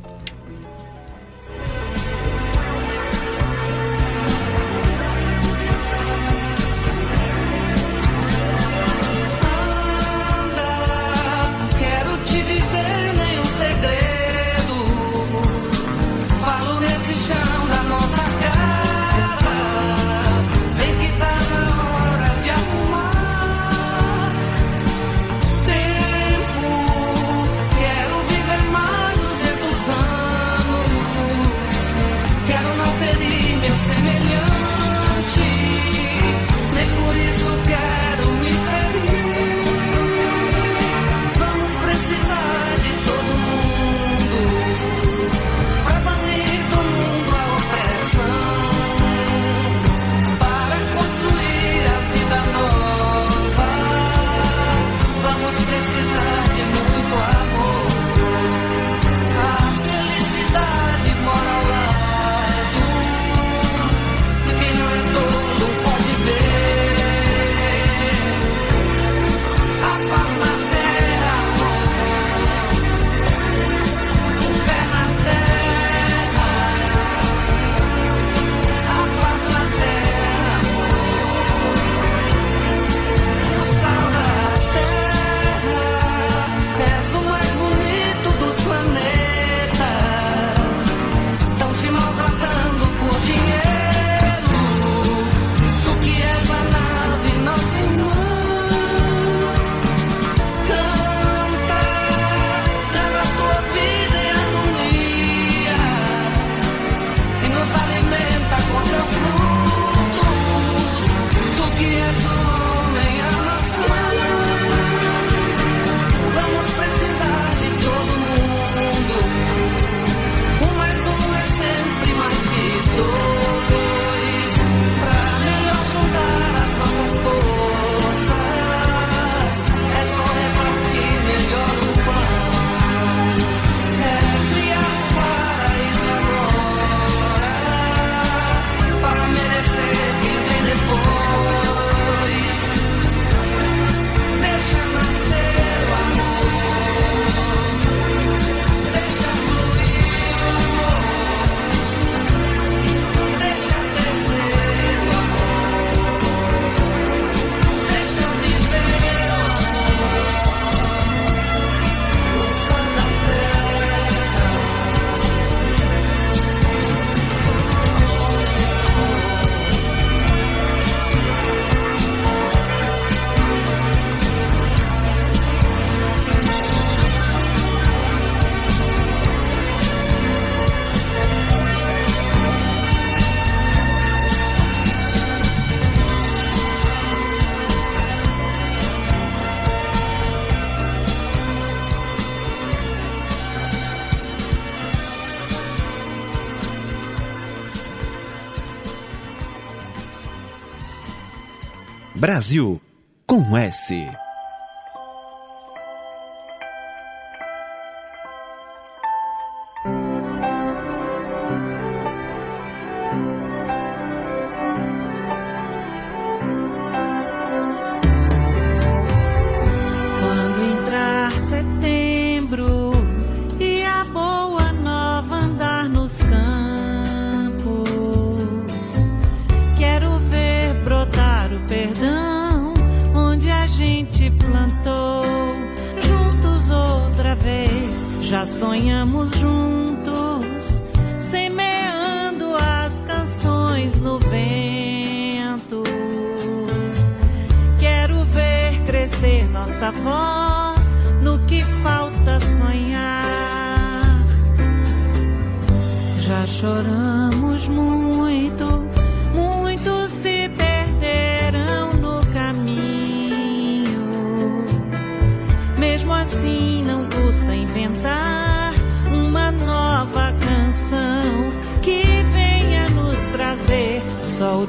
Brasil 202.36 202.82
com 203.26 203.56
S. 203.56 204.25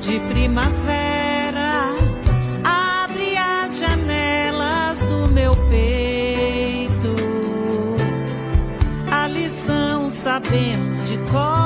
de 0.07 0.21
primavera. 0.21 1.93
Abre 2.65 3.37
as 3.37 3.77
janelas 3.77 5.01
do 5.01 5.29
meu 5.33 5.57
peito. 5.69 7.17
A 9.11 9.27
lição 9.27 10.09
sabemos 10.09 11.09
de 11.09 11.19
cor, 11.31 11.66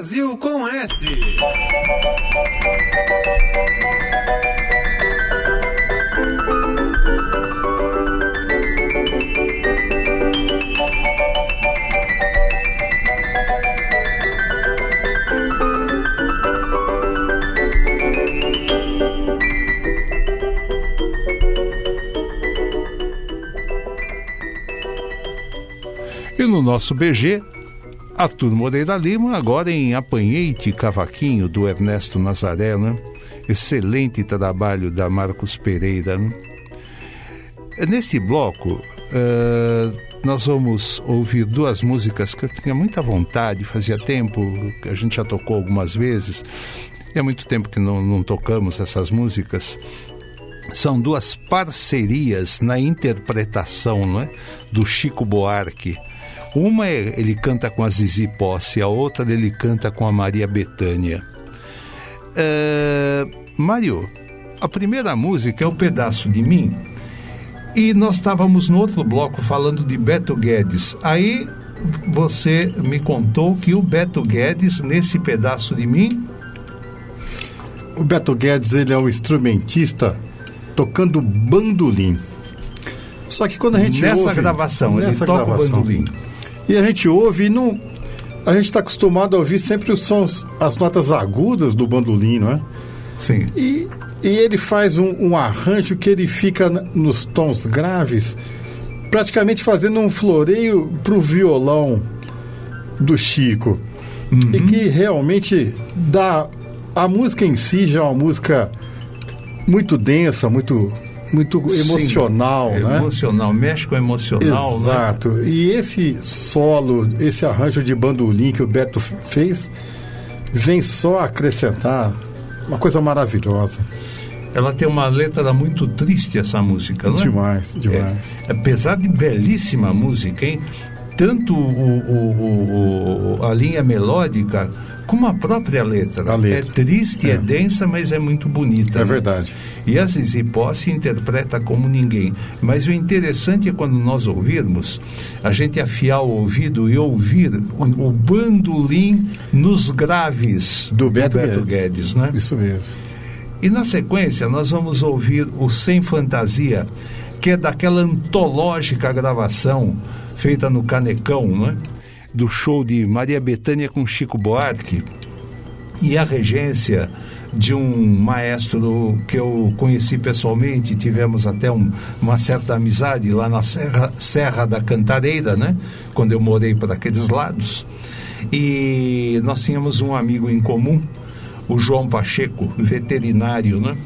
Brasil 0.00 0.34
com 0.38 0.66
S. 0.66 1.04
E 26.38 26.46
no 26.46 26.62
nosso 26.62 26.94
BG, 26.94 27.42
Arthur 28.20 28.50
Moreira 28.50 28.98
Lima, 28.98 29.34
agora 29.34 29.70
em 29.70 29.94
Apanhei-te 29.94 30.72
Cavaquinho, 30.72 31.48
do 31.48 31.66
Ernesto 31.66 32.18
Nazaré, 32.18 32.76
né? 32.76 32.94
Excelente 33.48 34.22
trabalho 34.22 34.90
da 34.90 35.08
Marcos 35.08 35.56
Pereira. 35.56 36.18
Né? 36.18 36.30
Neste 37.88 38.20
bloco, 38.20 38.78
eh, 39.10 39.90
nós 40.22 40.46
vamos 40.46 41.02
ouvir 41.06 41.46
duas 41.46 41.82
músicas 41.82 42.34
que 42.34 42.44
eu 42.44 42.50
tinha 42.50 42.74
muita 42.74 43.00
vontade, 43.00 43.64
fazia 43.64 43.96
tempo, 43.96 44.42
a 44.84 44.92
gente 44.92 45.16
já 45.16 45.24
tocou 45.24 45.56
algumas 45.56 45.94
vezes, 45.94 46.44
e 47.14 47.18
há 47.18 47.22
muito 47.22 47.46
tempo 47.46 47.70
que 47.70 47.80
não, 47.80 48.02
não 48.02 48.22
tocamos 48.22 48.80
essas 48.80 49.10
músicas 49.10 49.78
são 50.74 51.00
duas 51.00 51.34
parcerias 51.34 52.60
na 52.60 52.78
interpretação 52.78 54.04
não 54.04 54.20
é? 54.20 54.30
do 54.70 54.84
Chico 54.84 55.24
Buarque. 55.24 55.96
Uma 56.54 56.88
é, 56.88 57.14
ele 57.16 57.34
canta 57.34 57.70
com 57.70 57.84
a 57.84 57.88
Zizi 57.88 58.26
Posse, 58.26 58.82
a 58.82 58.88
outra 58.88 59.30
ele 59.30 59.50
canta 59.50 59.90
com 59.90 60.06
a 60.06 60.12
Maria 60.12 60.46
Bethânia. 60.46 61.22
É, 62.34 63.26
Mário, 63.56 64.08
a 64.60 64.68
primeira 64.68 65.14
música 65.14 65.64
é 65.64 65.66
o 65.66 65.72
Pedaço 65.72 66.28
de 66.28 66.42
Mim. 66.42 66.74
E 67.74 67.94
nós 67.94 68.16
estávamos 68.16 68.68
no 68.68 68.78
outro 68.78 69.04
bloco 69.04 69.40
falando 69.42 69.84
de 69.84 69.96
Beto 69.96 70.34
Guedes. 70.34 70.96
Aí 71.02 71.48
você 72.08 72.72
me 72.76 72.98
contou 72.98 73.56
que 73.56 73.74
o 73.74 73.80
Beto 73.80 74.22
Guedes, 74.22 74.80
nesse 74.80 75.18
pedaço 75.18 75.74
de 75.74 75.86
mim, 75.86 76.26
O 77.96 78.04
Beto 78.04 78.34
Guedes 78.34 78.72
ele 78.72 78.92
é 78.92 78.98
um 78.98 79.08
instrumentista 79.08 80.18
tocando 80.74 81.20
bandolim. 81.20 82.18
Só 83.28 83.46
que 83.46 83.58
quando 83.58 83.76
a 83.76 83.80
gente 83.80 84.00
nessa 84.00 84.28
ouve, 84.28 84.40
gravação, 84.40 84.98
ele 84.98 85.08
nessa 85.08 85.26
toca 85.26 85.42
o 85.42 85.46
gravação, 85.46 85.82
bandolim. 85.82 86.04
E 86.68 86.76
a 86.76 86.86
gente 86.86 87.08
ouve 87.08 87.46
e 87.46 87.48
não. 87.48 87.80
A 88.46 88.52
gente 88.52 88.66
está 88.66 88.80
acostumado 88.80 89.36
a 89.36 89.38
ouvir 89.38 89.58
sempre 89.58 89.92
os 89.92 90.02
sons, 90.02 90.46
as 90.58 90.76
notas 90.76 91.12
agudas 91.12 91.74
do 91.74 91.86
bandolim, 91.86 92.38
não 92.38 92.52
é? 92.52 92.60
Sim. 93.18 93.48
E, 93.54 93.86
e 94.22 94.28
ele 94.28 94.56
faz 94.56 94.96
um, 94.96 95.14
um 95.20 95.36
arranjo 95.36 95.96
que 95.96 96.08
ele 96.08 96.26
fica 96.26 96.70
nos 96.94 97.26
tons 97.26 97.66
graves, 97.66 98.36
praticamente 99.10 99.62
fazendo 99.62 100.00
um 100.00 100.08
floreio 100.08 100.90
para 101.04 101.14
o 101.14 101.20
violão 101.20 102.02
do 102.98 103.16
Chico. 103.18 103.78
E 104.52 104.60
que 104.60 104.88
realmente 104.88 105.74
dá. 105.94 106.48
A 106.94 107.06
música 107.06 107.44
em 107.44 107.56
si 107.56 107.86
já 107.86 108.00
é 108.00 108.02
uma 108.02 108.14
música 108.14 108.70
muito 109.68 109.96
densa, 109.96 110.48
muito, 110.48 110.92
muito 111.32 111.58
emocional, 111.72 112.72
Sim, 112.74 112.82
né? 112.84 112.96
Emocional, 112.98 113.52
mexe 113.52 113.86
com 113.86 113.94
o 113.94 113.98
emocional, 113.98 114.78
né? 114.80 114.86
Exato. 114.90 115.42
E 115.44 115.70
esse 115.70 116.16
solo, 116.20 117.08
esse 117.20 117.44
arranjo 117.46 117.82
de 117.82 117.94
bandolim 117.94 118.52
que 118.52 118.62
o 118.62 118.66
Beto 118.66 118.98
fez, 119.00 119.70
vem 120.52 120.82
só 120.82 121.20
acrescentar 121.20 122.12
uma 122.66 122.78
coisa 122.78 123.00
maravilhosa. 123.00 123.78
Ela 124.52 124.72
tem 124.72 124.88
uma 124.88 125.06
letra 125.08 125.52
muito 125.52 125.86
triste, 125.86 126.38
essa 126.38 126.60
música, 126.60 127.08
não 127.08 127.16
é? 127.16 127.22
Demais, 127.22 127.76
demais. 127.78 128.38
Apesar 128.48 128.96
de 128.96 129.08
belíssima 129.08 129.94
música, 129.94 130.44
hein? 130.44 130.60
Tanto 131.16 131.54
o- 131.54 131.58
o- 132.08 133.38
o- 133.40 133.44
a 133.44 133.54
linha 133.54 133.82
melódica 133.82 134.68
com 135.10 135.26
a 135.26 135.34
própria 135.34 135.82
letra. 135.82 136.36
Letra. 136.36 136.70
É 136.70 136.72
triste, 136.72 137.28
é. 137.28 137.34
É. 137.34 137.36
densa, 137.36 137.84
mas 137.84 138.12
é 138.12 138.18
muito 138.20 138.48
bonita. 138.48 139.00
É 139.00 139.00
né? 139.00 139.04
verdade. 139.04 139.52
E 139.84 139.98
a 139.98 140.06
Zizi 140.06 140.44
Posse 140.44 140.92
interpreta 140.92 141.58
como 141.58 141.88
ninguém. 141.88 142.32
Mas 142.62 142.86
o 142.86 142.92
interessante 142.92 143.68
é 143.68 143.72
quando 143.72 143.98
nós 143.98 144.28
ouvirmos, 144.28 145.00
a 145.42 145.50
gente 145.50 145.80
afiar 145.80 146.20
o 146.20 146.28
ouvido 146.28 146.88
e 146.88 146.96
ouvir 146.96 147.50
o, 147.76 148.06
o 148.06 148.12
bandolim 148.12 149.28
nos 149.52 149.90
graves 149.90 150.90
Do 150.92 151.10
Beto, 151.10 151.38
Guedes, 151.38 151.64
Guedes. 151.64 152.14
né? 152.14 152.30
Isso 152.32 152.54
mesmo. 152.54 152.84
E 153.60 153.68
na 153.68 153.84
sequência 153.84 154.48
nós 154.48 154.70
vamos 154.70 155.02
ouvir 155.02 155.48
o 155.58 155.68
Sem 155.68 156.02
Fantasia, 156.02 156.86
que 157.40 157.50
é 157.50 157.56
daquela 157.56 158.02
antológica 158.02 159.12
gravação 159.12 159.96
feita 160.36 160.70
no 160.70 160.84
Canecão, 160.84 161.48
né? 161.48 161.76
Do 162.32 162.48
show 162.48 162.84
de 162.84 163.06
Maria 163.06 163.40
Bethânia 163.40 163.88
com 163.88 164.06
Chico 164.06 164.38
Buarque 164.38 165.02
e 166.00 166.16
a 166.16 166.24
regência 166.24 167.10
de 167.52 167.74
um 167.74 168.18
maestro 168.20 169.18
que 169.26 169.36
eu 169.36 169.74
conheci 169.76 170.16
pessoalmente, 170.16 170.94
tivemos 170.94 171.46
até 171.48 171.70
um- 171.70 171.90
uma 172.22 172.38
certa 172.38 172.74
amizade 172.76 173.28
lá 173.32 173.48
na 173.48 173.60
Serra, 173.60 174.12
Serra 174.16 174.66
da 174.66 174.80
Cantareira, 174.80 175.56
né? 175.56 175.76
quando 176.14 176.30
eu 176.32 176.38
morei 176.40 176.74
por 176.74 176.90
aqueles 176.92 177.28
lados. 177.28 177.84
E 178.52 179.40
nós 179.42 179.62
tínhamos 179.64 180.00
um 180.00 180.14
amigo 180.14 180.48
em 180.48 180.60
comum, 180.60 181.02
o 181.68 181.78
João 181.78 182.08
Pacheco, 182.08 182.72
veterinário, 182.78 183.80
né? 183.80 183.96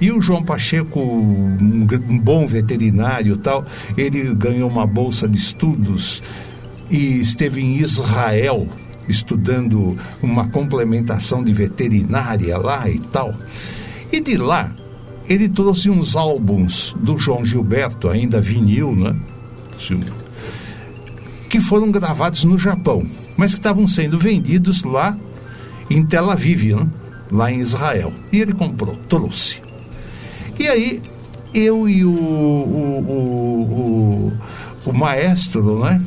E 0.00 0.10
o 0.10 0.20
João 0.20 0.42
Pacheco, 0.42 1.00
um, 1.00 1.86
um 2.08 2.18
bom 2.18 2.46
veterinário 2.46 3.36
tal, 3.36 3.64
ele 3.96 4.34
ganhou 4.34 4.68
uma 4.68 4.86
bolsa 4.86 5.28
de 5.28 5.38
estudos 5.38 6.22
e 6.90 7.20
esteve 7.20 7.60
em 7.60 7.78
Israel 7.78 8.68
estudando 9.08 9.96
uma 10.22 10.48
complementação 10.48 11.42
de 11.44 11.52
veterinária 11.52 12.56
lá 12.56 12.88
e 12.88 12.98
tal. 12.98 13.34
E 14.10 14.20
de 14.20 14.36
lá, 14.36 14.74
ele 15.28 15.48
trouxe 15.48 15.90
uns 15.90 16.16
álbuns 16.16 16.94
do 17.00 17.16
João 17.16 17.44
Gilberto, 17.44 18.08
ainda 18.08 18.40
vinil, 18.40 18.94
né? 18.94 19.16
Que 21.48 21.60
foram 21.60 21.90
gravados 21.90 22.44
no 22.44 22.58
Japão, 22.58 23.06
mas 23.36 23.52
que 23.52 23.60
estavam 23.60 23.86
sendo 23.86 24.18
vendidos 24.18 24.82
lá 24.82 25.16
em 25.90 26.04
Tel 26.04 26.30
Aviv, 26.30 26.74
né? 26.74 26.88
lá 27.30 27.50
em 27.50 27.60
Israel. 27.60 28.12
E 28.32 28.40
ele 28.40 28.52
comprou, 28.52 28.96
trouxe. 29.08 29.60
E 30.58 30.68
aí, 30.68 31.02
eu 31.52 31.88
e 31.88 32.04
o, 32.04 32.10
o, 32.10 33.04
o, 33.08 34.32
o, 34.86 34.90
o 34.90 34.92
maestro, 34.92 35.80
né? 35.80 36.00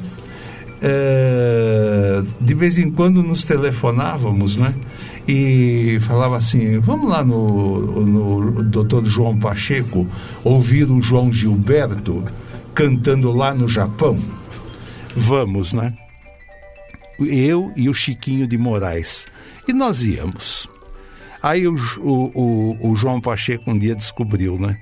É, 0.81 2.21
de 2.39 2.53
vez 2.53 2.77
em 2.77 2.91
quando 2.91 3.23
nos 3.23 3.43
telefonávamos, 3.43 4.55
né? 4.55 4.73
E 5.27 5.97
falava 6.01 6.37
assim: 6.37 6.79
vamos 6.79 7.09
lá 7.09 7.23
no, 7.23 8.05
no 8.05 8.63
doutor 8.63 9.05
João 9.05 9.37
Pacheco 9.37 10.07
ouvir 10.43 10.89
o 10.89 11.01
João 11.01 11.33
Gilberto 11.33 12.23
cantando 12.73 13.31
lá 13.31 13.53
no 13.53 13.67
Japão. 13.67 14.17
Vamos, 15.15 15.73
né? 15.73 15.93
Eu 17.19 17.73
e 17.75 17.89
o 17.89 17.93
Chiquinho 17.93 18.47
de 18.47 18.57
Moraes. 18.57 19.25
E 19.67 19.73
nós 19.73 20.05
íamos. 20.05 20.69
Aí 21.41 21.67
o, 21.67 21.75
o, 21.97 22.31
o, 22.33 22.91
o 22.91 22.95
João 22.95 23.19
Pacheco 23.19 23.71
um 23.71 23.77
dia 23.77 23.95
descobriu, 23.95 24.59
né? 24.59 24.77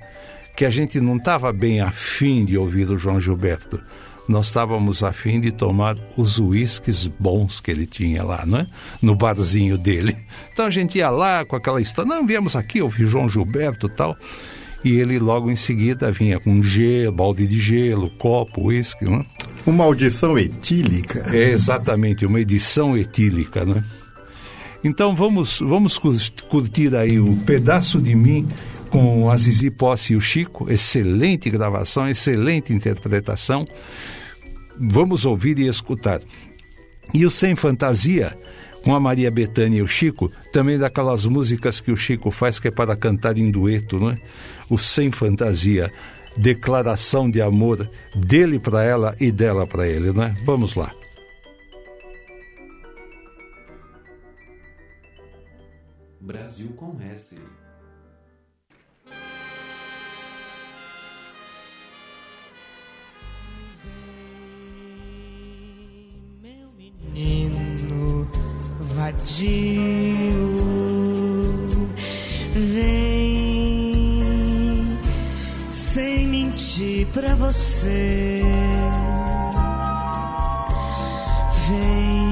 Que 0.56 0.66
a 0.66 0.70
gente 0.70 1.00
não 1.00 1.18
estava 1.18 1.52
bem 1.54 1.80
afim 1.80 2.46
de 2.46 2.58
ouvir 2.58 2.90
o 2.90 2.98
João 2.98 3.20
Gilberto. 3.20 3.82
Nós 4.28 4.48
estávamos 4.48 5.04
afim 5.04 5.40
de 5.40 5.52
tomar 5.52 5.96
os 6.18 6.40
uísques 6.40 7.08
bons 7.08 7.60
que 7.60 7.70
ele 7.70 7.86
tinha 7.86 8.24
lá, 8.24 8.46
né? 8.46 8.68
No 9.02 9.16
barzinho 9.16 9.78
dele. 9.78 10.16
Então 10.52 10.68
a 10.68 10.70
gente 10.70 10.98
ia 10.98 11.10
lá 11.10 11.44
com 11.44 11.58
aquela 11.58 11.82
história. 11.82 12.08
Não, 12.08 12.26
viemos 12.26 12.56
aqui 12.56 12.82
ouvir 12.82 13.06
João 13.08 13.28
Gilberto 13.28 13.90
tal. 13.90 14.16
E 14.86 14.92
ele 14.92 15.20
logo 15.20 15.52
em 15.52 15.56
seguida 15.56 16.12
vinha 16.14 16.40
com 16.40 16.64
gelo, 16.64 17.12
balde 17.12 17.46
de 17.46 17.60
gelo, 17.60 18.10
copo, 18.12 18.68
uísque, 18.68 19.04
né? 19.04 19.26
Uma 19.66 19.84
audição 19.84 20.40
etílica. 20.40 21.26
É 21.36 21.50
exatamente, 21.50 22.26
uma 22.26 22.40
edição 22.40 22.96
etílica, 22.96 23.66
né? 23.66 23.84
Então 24.82 25.16
vamos, 25.16 25.60
vamos 25.60 26.00
curtir 26.48 26.96
aí 26.96 27.20
o 27.20 27.36
Pedaço 27.38 28.00
de 28.00 28.16
Mim 28.16 28.48
com 28.90 29.30
a 29.30 29.36
Zizi 29.36 29.70
Posse 29.70 30.14
e 30.14 30.16
o 30.16 30.22
Chico. 30.22 30.72
Excelente 30.72 31.50
gravação, 31.50 32.10
excelente 32.10 32.74
interpretação. 32.74 33.68
Vamos 34.78 35.26
ouvir 35.26 35.60
e 35.60 35.68
escutar. 35.68 36.22
E 37.14 37.26
o 37.26 37.30
Sem 37.30 37.56
Fantasia, 37.56 38.38
com 38.84 38.94
a 38.94 39.00
Maria 39.00 39.32
Bethânia 39.32 39.80
e 39.80 39.82
o 39.82 39.88
Chico, 39.88 40.32
também 40.52 40.78
daquelas 40.78 41.26
músicas 41.26 41.80
que 41.80 41.92
o 41.92 41.98
Chico 41.98 42.32
faz 42.32 42.60
que 42.60 42.68
é 42.68 42.72
para 42.72 42.96
cantar 42.96 43.38
em 43.38 43.50
dueto, 43.50 44.00
não 44.00 44.12
é? 44.12 44.22
O 44.70 44.78
Sem 44.78 45.12
Fantasia, 45.12 45.92
declaração 46.38 47.30
de 47.30 47.42
amor 47.42 47.90
dele 48.16 48.60
para 48.60 48.84
ela 48.84 49.16
e 49.20 49.32
dela 49.32 49.66
para 49.66 49.88
ele, 49.88 50.12
não 50.12 50.24
é? 50.24 50.36
Vamos 50.46 50.76
lá. 50.76 50.94
Brasil 56.20 56.70
com 56.76 57.00
S. 57.14 57.38
menino 67.16 68.28
vadio, 68.80 69.48
vem 72.54 73.80
sem 75.72 76.28
mentir 76.28 77.08
pra 77.14 77.34
você. 77.36 78.42
Vem, 81.68 82.26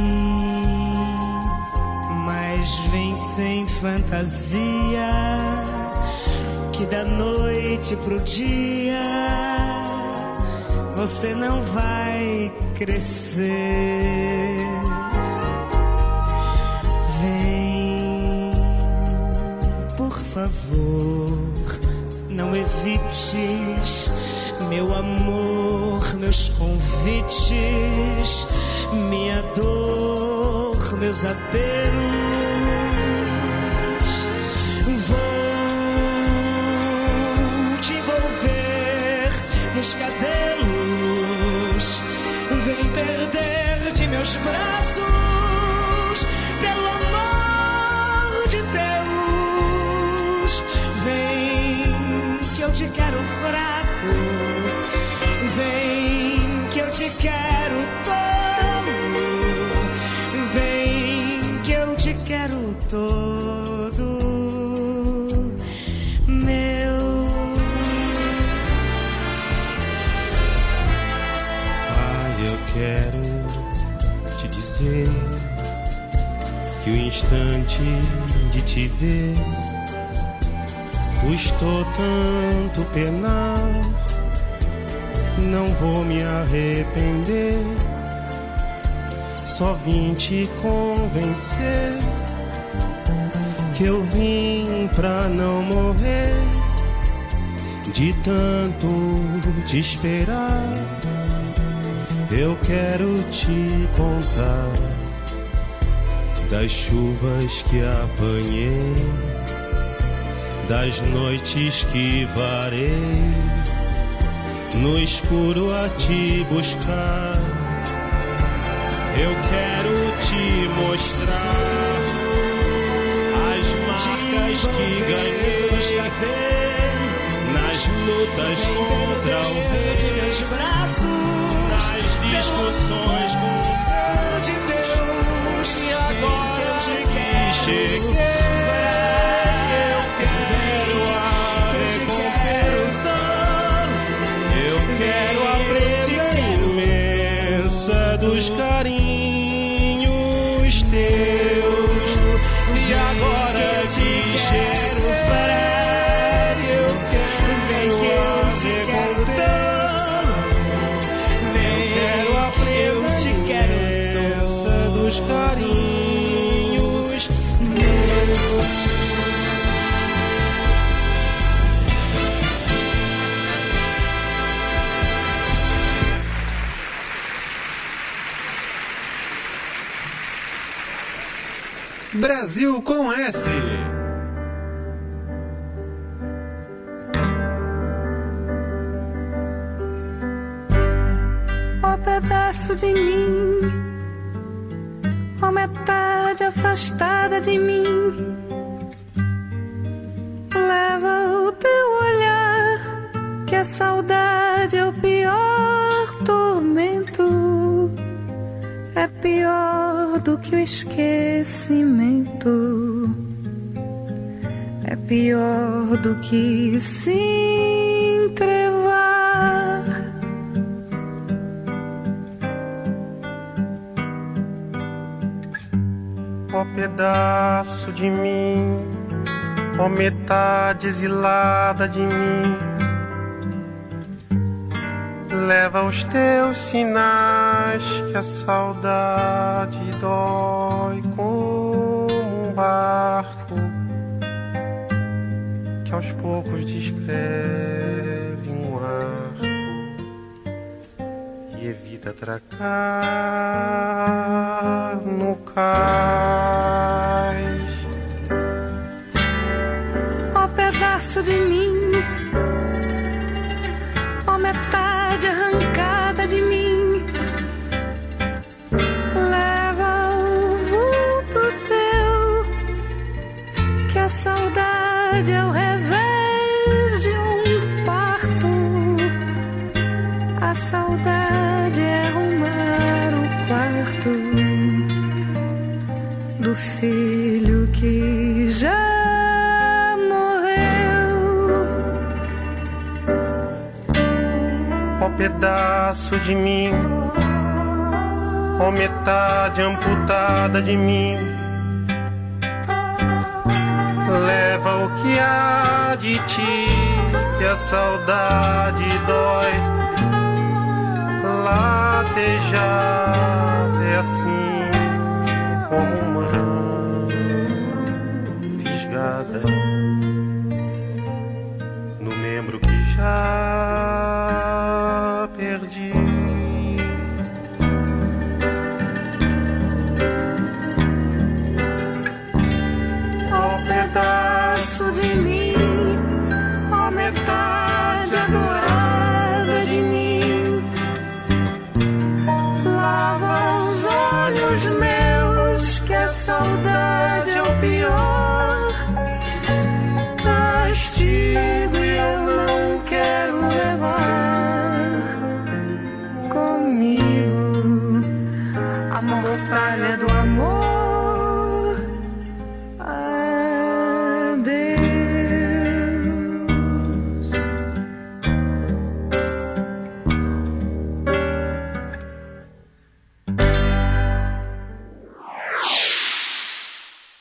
mas 2.26 2.78
vem 2.92 3.16
sem 3.16 3.66
fantasia, 3.66 5.10
que 6.74 6.86
da 6.88 7.06
noite 7.06 7.96
pro 7.96 8.20
dia 8.20 9.00
você 10.98 11.34
não 11.34 11.64
vai 11.64 12.52
crescer. 12.76 14.73
Favor, 20.34 21.38
não 22.28 22.56
evites 22.56 24.10
meu 24.68 24.94
amor, 24.96 26.02
meus 26.16 26.50
convites, 26.50 28.48
minha 29.10 29.44
dor, 29.56 30.98
meus 30.98 31.24
apelos. 31.24 31.44
Vou 35.08 35.20
te 37.82 37.94
envolver 37.94 39.30
nos 39.76 39.94
cabelos. 39.94 40.74
Vem 42.66 42.86
perder 42.90 43.92
de 43.94 44.08
meus 44.08 44.36
braços, 44.38 45.23
te 52.74 52.88
quero 52.90 53.20
fraco. 53.42 54.14
Vem 55.56 56.70
que 56.72 56.80
eu 56.80 56.90
te 56.90 57.10
quero 57.20 57.76
tolo. 58.04 58.98
Vem 60.54 61.62
que 61.62 61.72
eu 61.72 61.96
te 61.96 62.16
quero 62.26 62.76
todo. 62.90 64.20
Meu 66.28 67.28
Ai, 71.96 72.48
eu 72.48 72.58
quero 72.74 73.22
te 74.40 74.48
dizer 74.48 75.10
que 76.84 76.90
o 76.90 76.96
instante 76.96 77.84
de 78.52 78.62
te 78.62 78.88
ver 78.88 79.83
custou 81.24 81.86
tanto 81.98 82.84
penar. 82.94 83.82
Não 85.42 85.66
vou 85.76 86.06
me 86.06 86.22
arrepender, 86.22 87.60
só 89.46 89.74
vim 89.86 90.14
te 90.14 90.50
convencer 90.62 91.98
que 93.74 93.86
eu 93.86 94.02
vim 94.04 94.90
pra 94.96 95.28
não 95.28 95.64
morrer 95.64 96.34
de 97.94 98.14
tanto 98.22 98.88
te 99.66 99.80
esperar. 99.80 100.74
Eu 102.32 102.58
quero 102.66 103.16
te 103.30 103.88
contar 103.96 104.72
das 106.50 106.72
chuvas 106.72 107.64
que 107.64 107.82
apanhei, 107.82 108.96
das 110.68 111.00
noites 111.02 111.84
que 111.92 112.26
varei, 112.36 113.34
no 114.76 114.98
escuro 115.00 115.74
a 115.74 115.90
te 115.90 116.46
buscar. 116.50 117.38
Eu 119.16 119.36
quero 119.50 119.94
te 120.22 120.68
mostrar 120.82 122.00
as 123.52 123.68
marcas 123.88 124.62
que 124.76 124.90
ganhei 125.02 125.54
nas 127.54 127.80
lutas 128.08 128.60
contra 128.68 129.40
o 129.40 129.54
rei, 129.70 129.94
nas 131.70 132.08
discussões 132.32 133.32
com 133.36 133.56
Deus. 134.68 135.70
E 135.80 135.94
agora 135.94 136.72
que 136.84 137.28
cheguei, 137.64 138.63
Brasil 182.24 182.82
com 182.84 183.12
S. 183.12 183.50
Ó 191.84 191.98
pedaço 191.98 192.78
de 192.78 192.94
mim, 192.94 193.60
ó 195.42 195.52
metade 195.52 196.46
afastada 196.46 197.42
de 197.42 197.58
mim. 197.58 197.84
Leva 200.56 201.28
o 201.46 201.52
teu 201.52 201.92
olhar, 202.04 203.44
que 203.46 203.56
a 203.58 203.66
saudade 203.66 204.78
é 204.78 204.86
o 204.86 204.94
pior 204.94 206.24
tormento. 206.24 207.92
É 208.96 209.10
pior 209.10 209.93
do 210.20 210.38
que 210.38 210.56
o 210.56 210.60
esquecimento. 210.60 212.50
É 214.86 214.96
pior 214.96 215.98
do 215.98 216.16
que 216.16 216.80
se 216.80 217.12
entrevar. 218.26 219.84
Ó 226.54 226.66
pedaço 226.76 227.92
de 227.92 228.10
mim, 228.10 228.86
ó 229.80 229.90
metade 229.90 230.88
exilada 230.88 231.88
de 231.88 232.00
mim. 232.00 232.73
Leva 235.48 235.84
os 235.84 236.04
teus 236.06 236.58
sinais 236.58 237.84
que 238.10 238.18
a 238.18 238.24
saudade 238.24 239.78
dói 240.00 241.02
como 241.18 242.08
um 242.12 242.54
barco 242.54 243.56
que 245.84 245.94
aos 245.94 246.12
poucos 246.14 246.66
descreve 246.66 248.50
um 248.50 248.78
arco 248.78 249.46
e 251.60 251.68
evita 251.68 252.12
atracar 252.12 252.62
no 255.06 255.36
cais. 255.54 256.24
ó 260.34 260.48
pedaço 260.48 261.22
de 261.22 261.34
mim, 261.34 261.63
a 274.04 274.10
saudade 274.10 275.32
é 275.32 275.46
o 275.46 275.52
revés 275.52 277.02
de 277.02 277.10
um 277.10 277.86
parto. 277.86 278.48
A 280.42 280.54
saudade 280.54 281.82
é 281.82 282.08
arrumar 282.08 283.14
o 283.22 283.48
quarto 283.48 284.10
do 286.40 286.54
filho 286.54 287.68
que 287.68 288.52
já 288.52 288.94
pedaço 295.16 296.18
de 296.20 296.36
mim, 296.36 296.72
ó 298.60 298.72
metade 298.72 299.62
amputada 299.62 300.62
de 300.62 300.76
mim. 300.76 301.33
Leva 304.20 304.86
o 304.86 304.90
que 305.02 305.20
há 305.20 305.96
de 306.00 306.20
ti, 306.20 306.68
que 307.38 307.46
a 307.46 307.56
saudade 307.56 308.84
dói. 309.08 309.54
Latejar 311.44 313.14
é 313.92 313.96
assim 313.98 314.70
como 315.70 316.10
um 316.10 316.13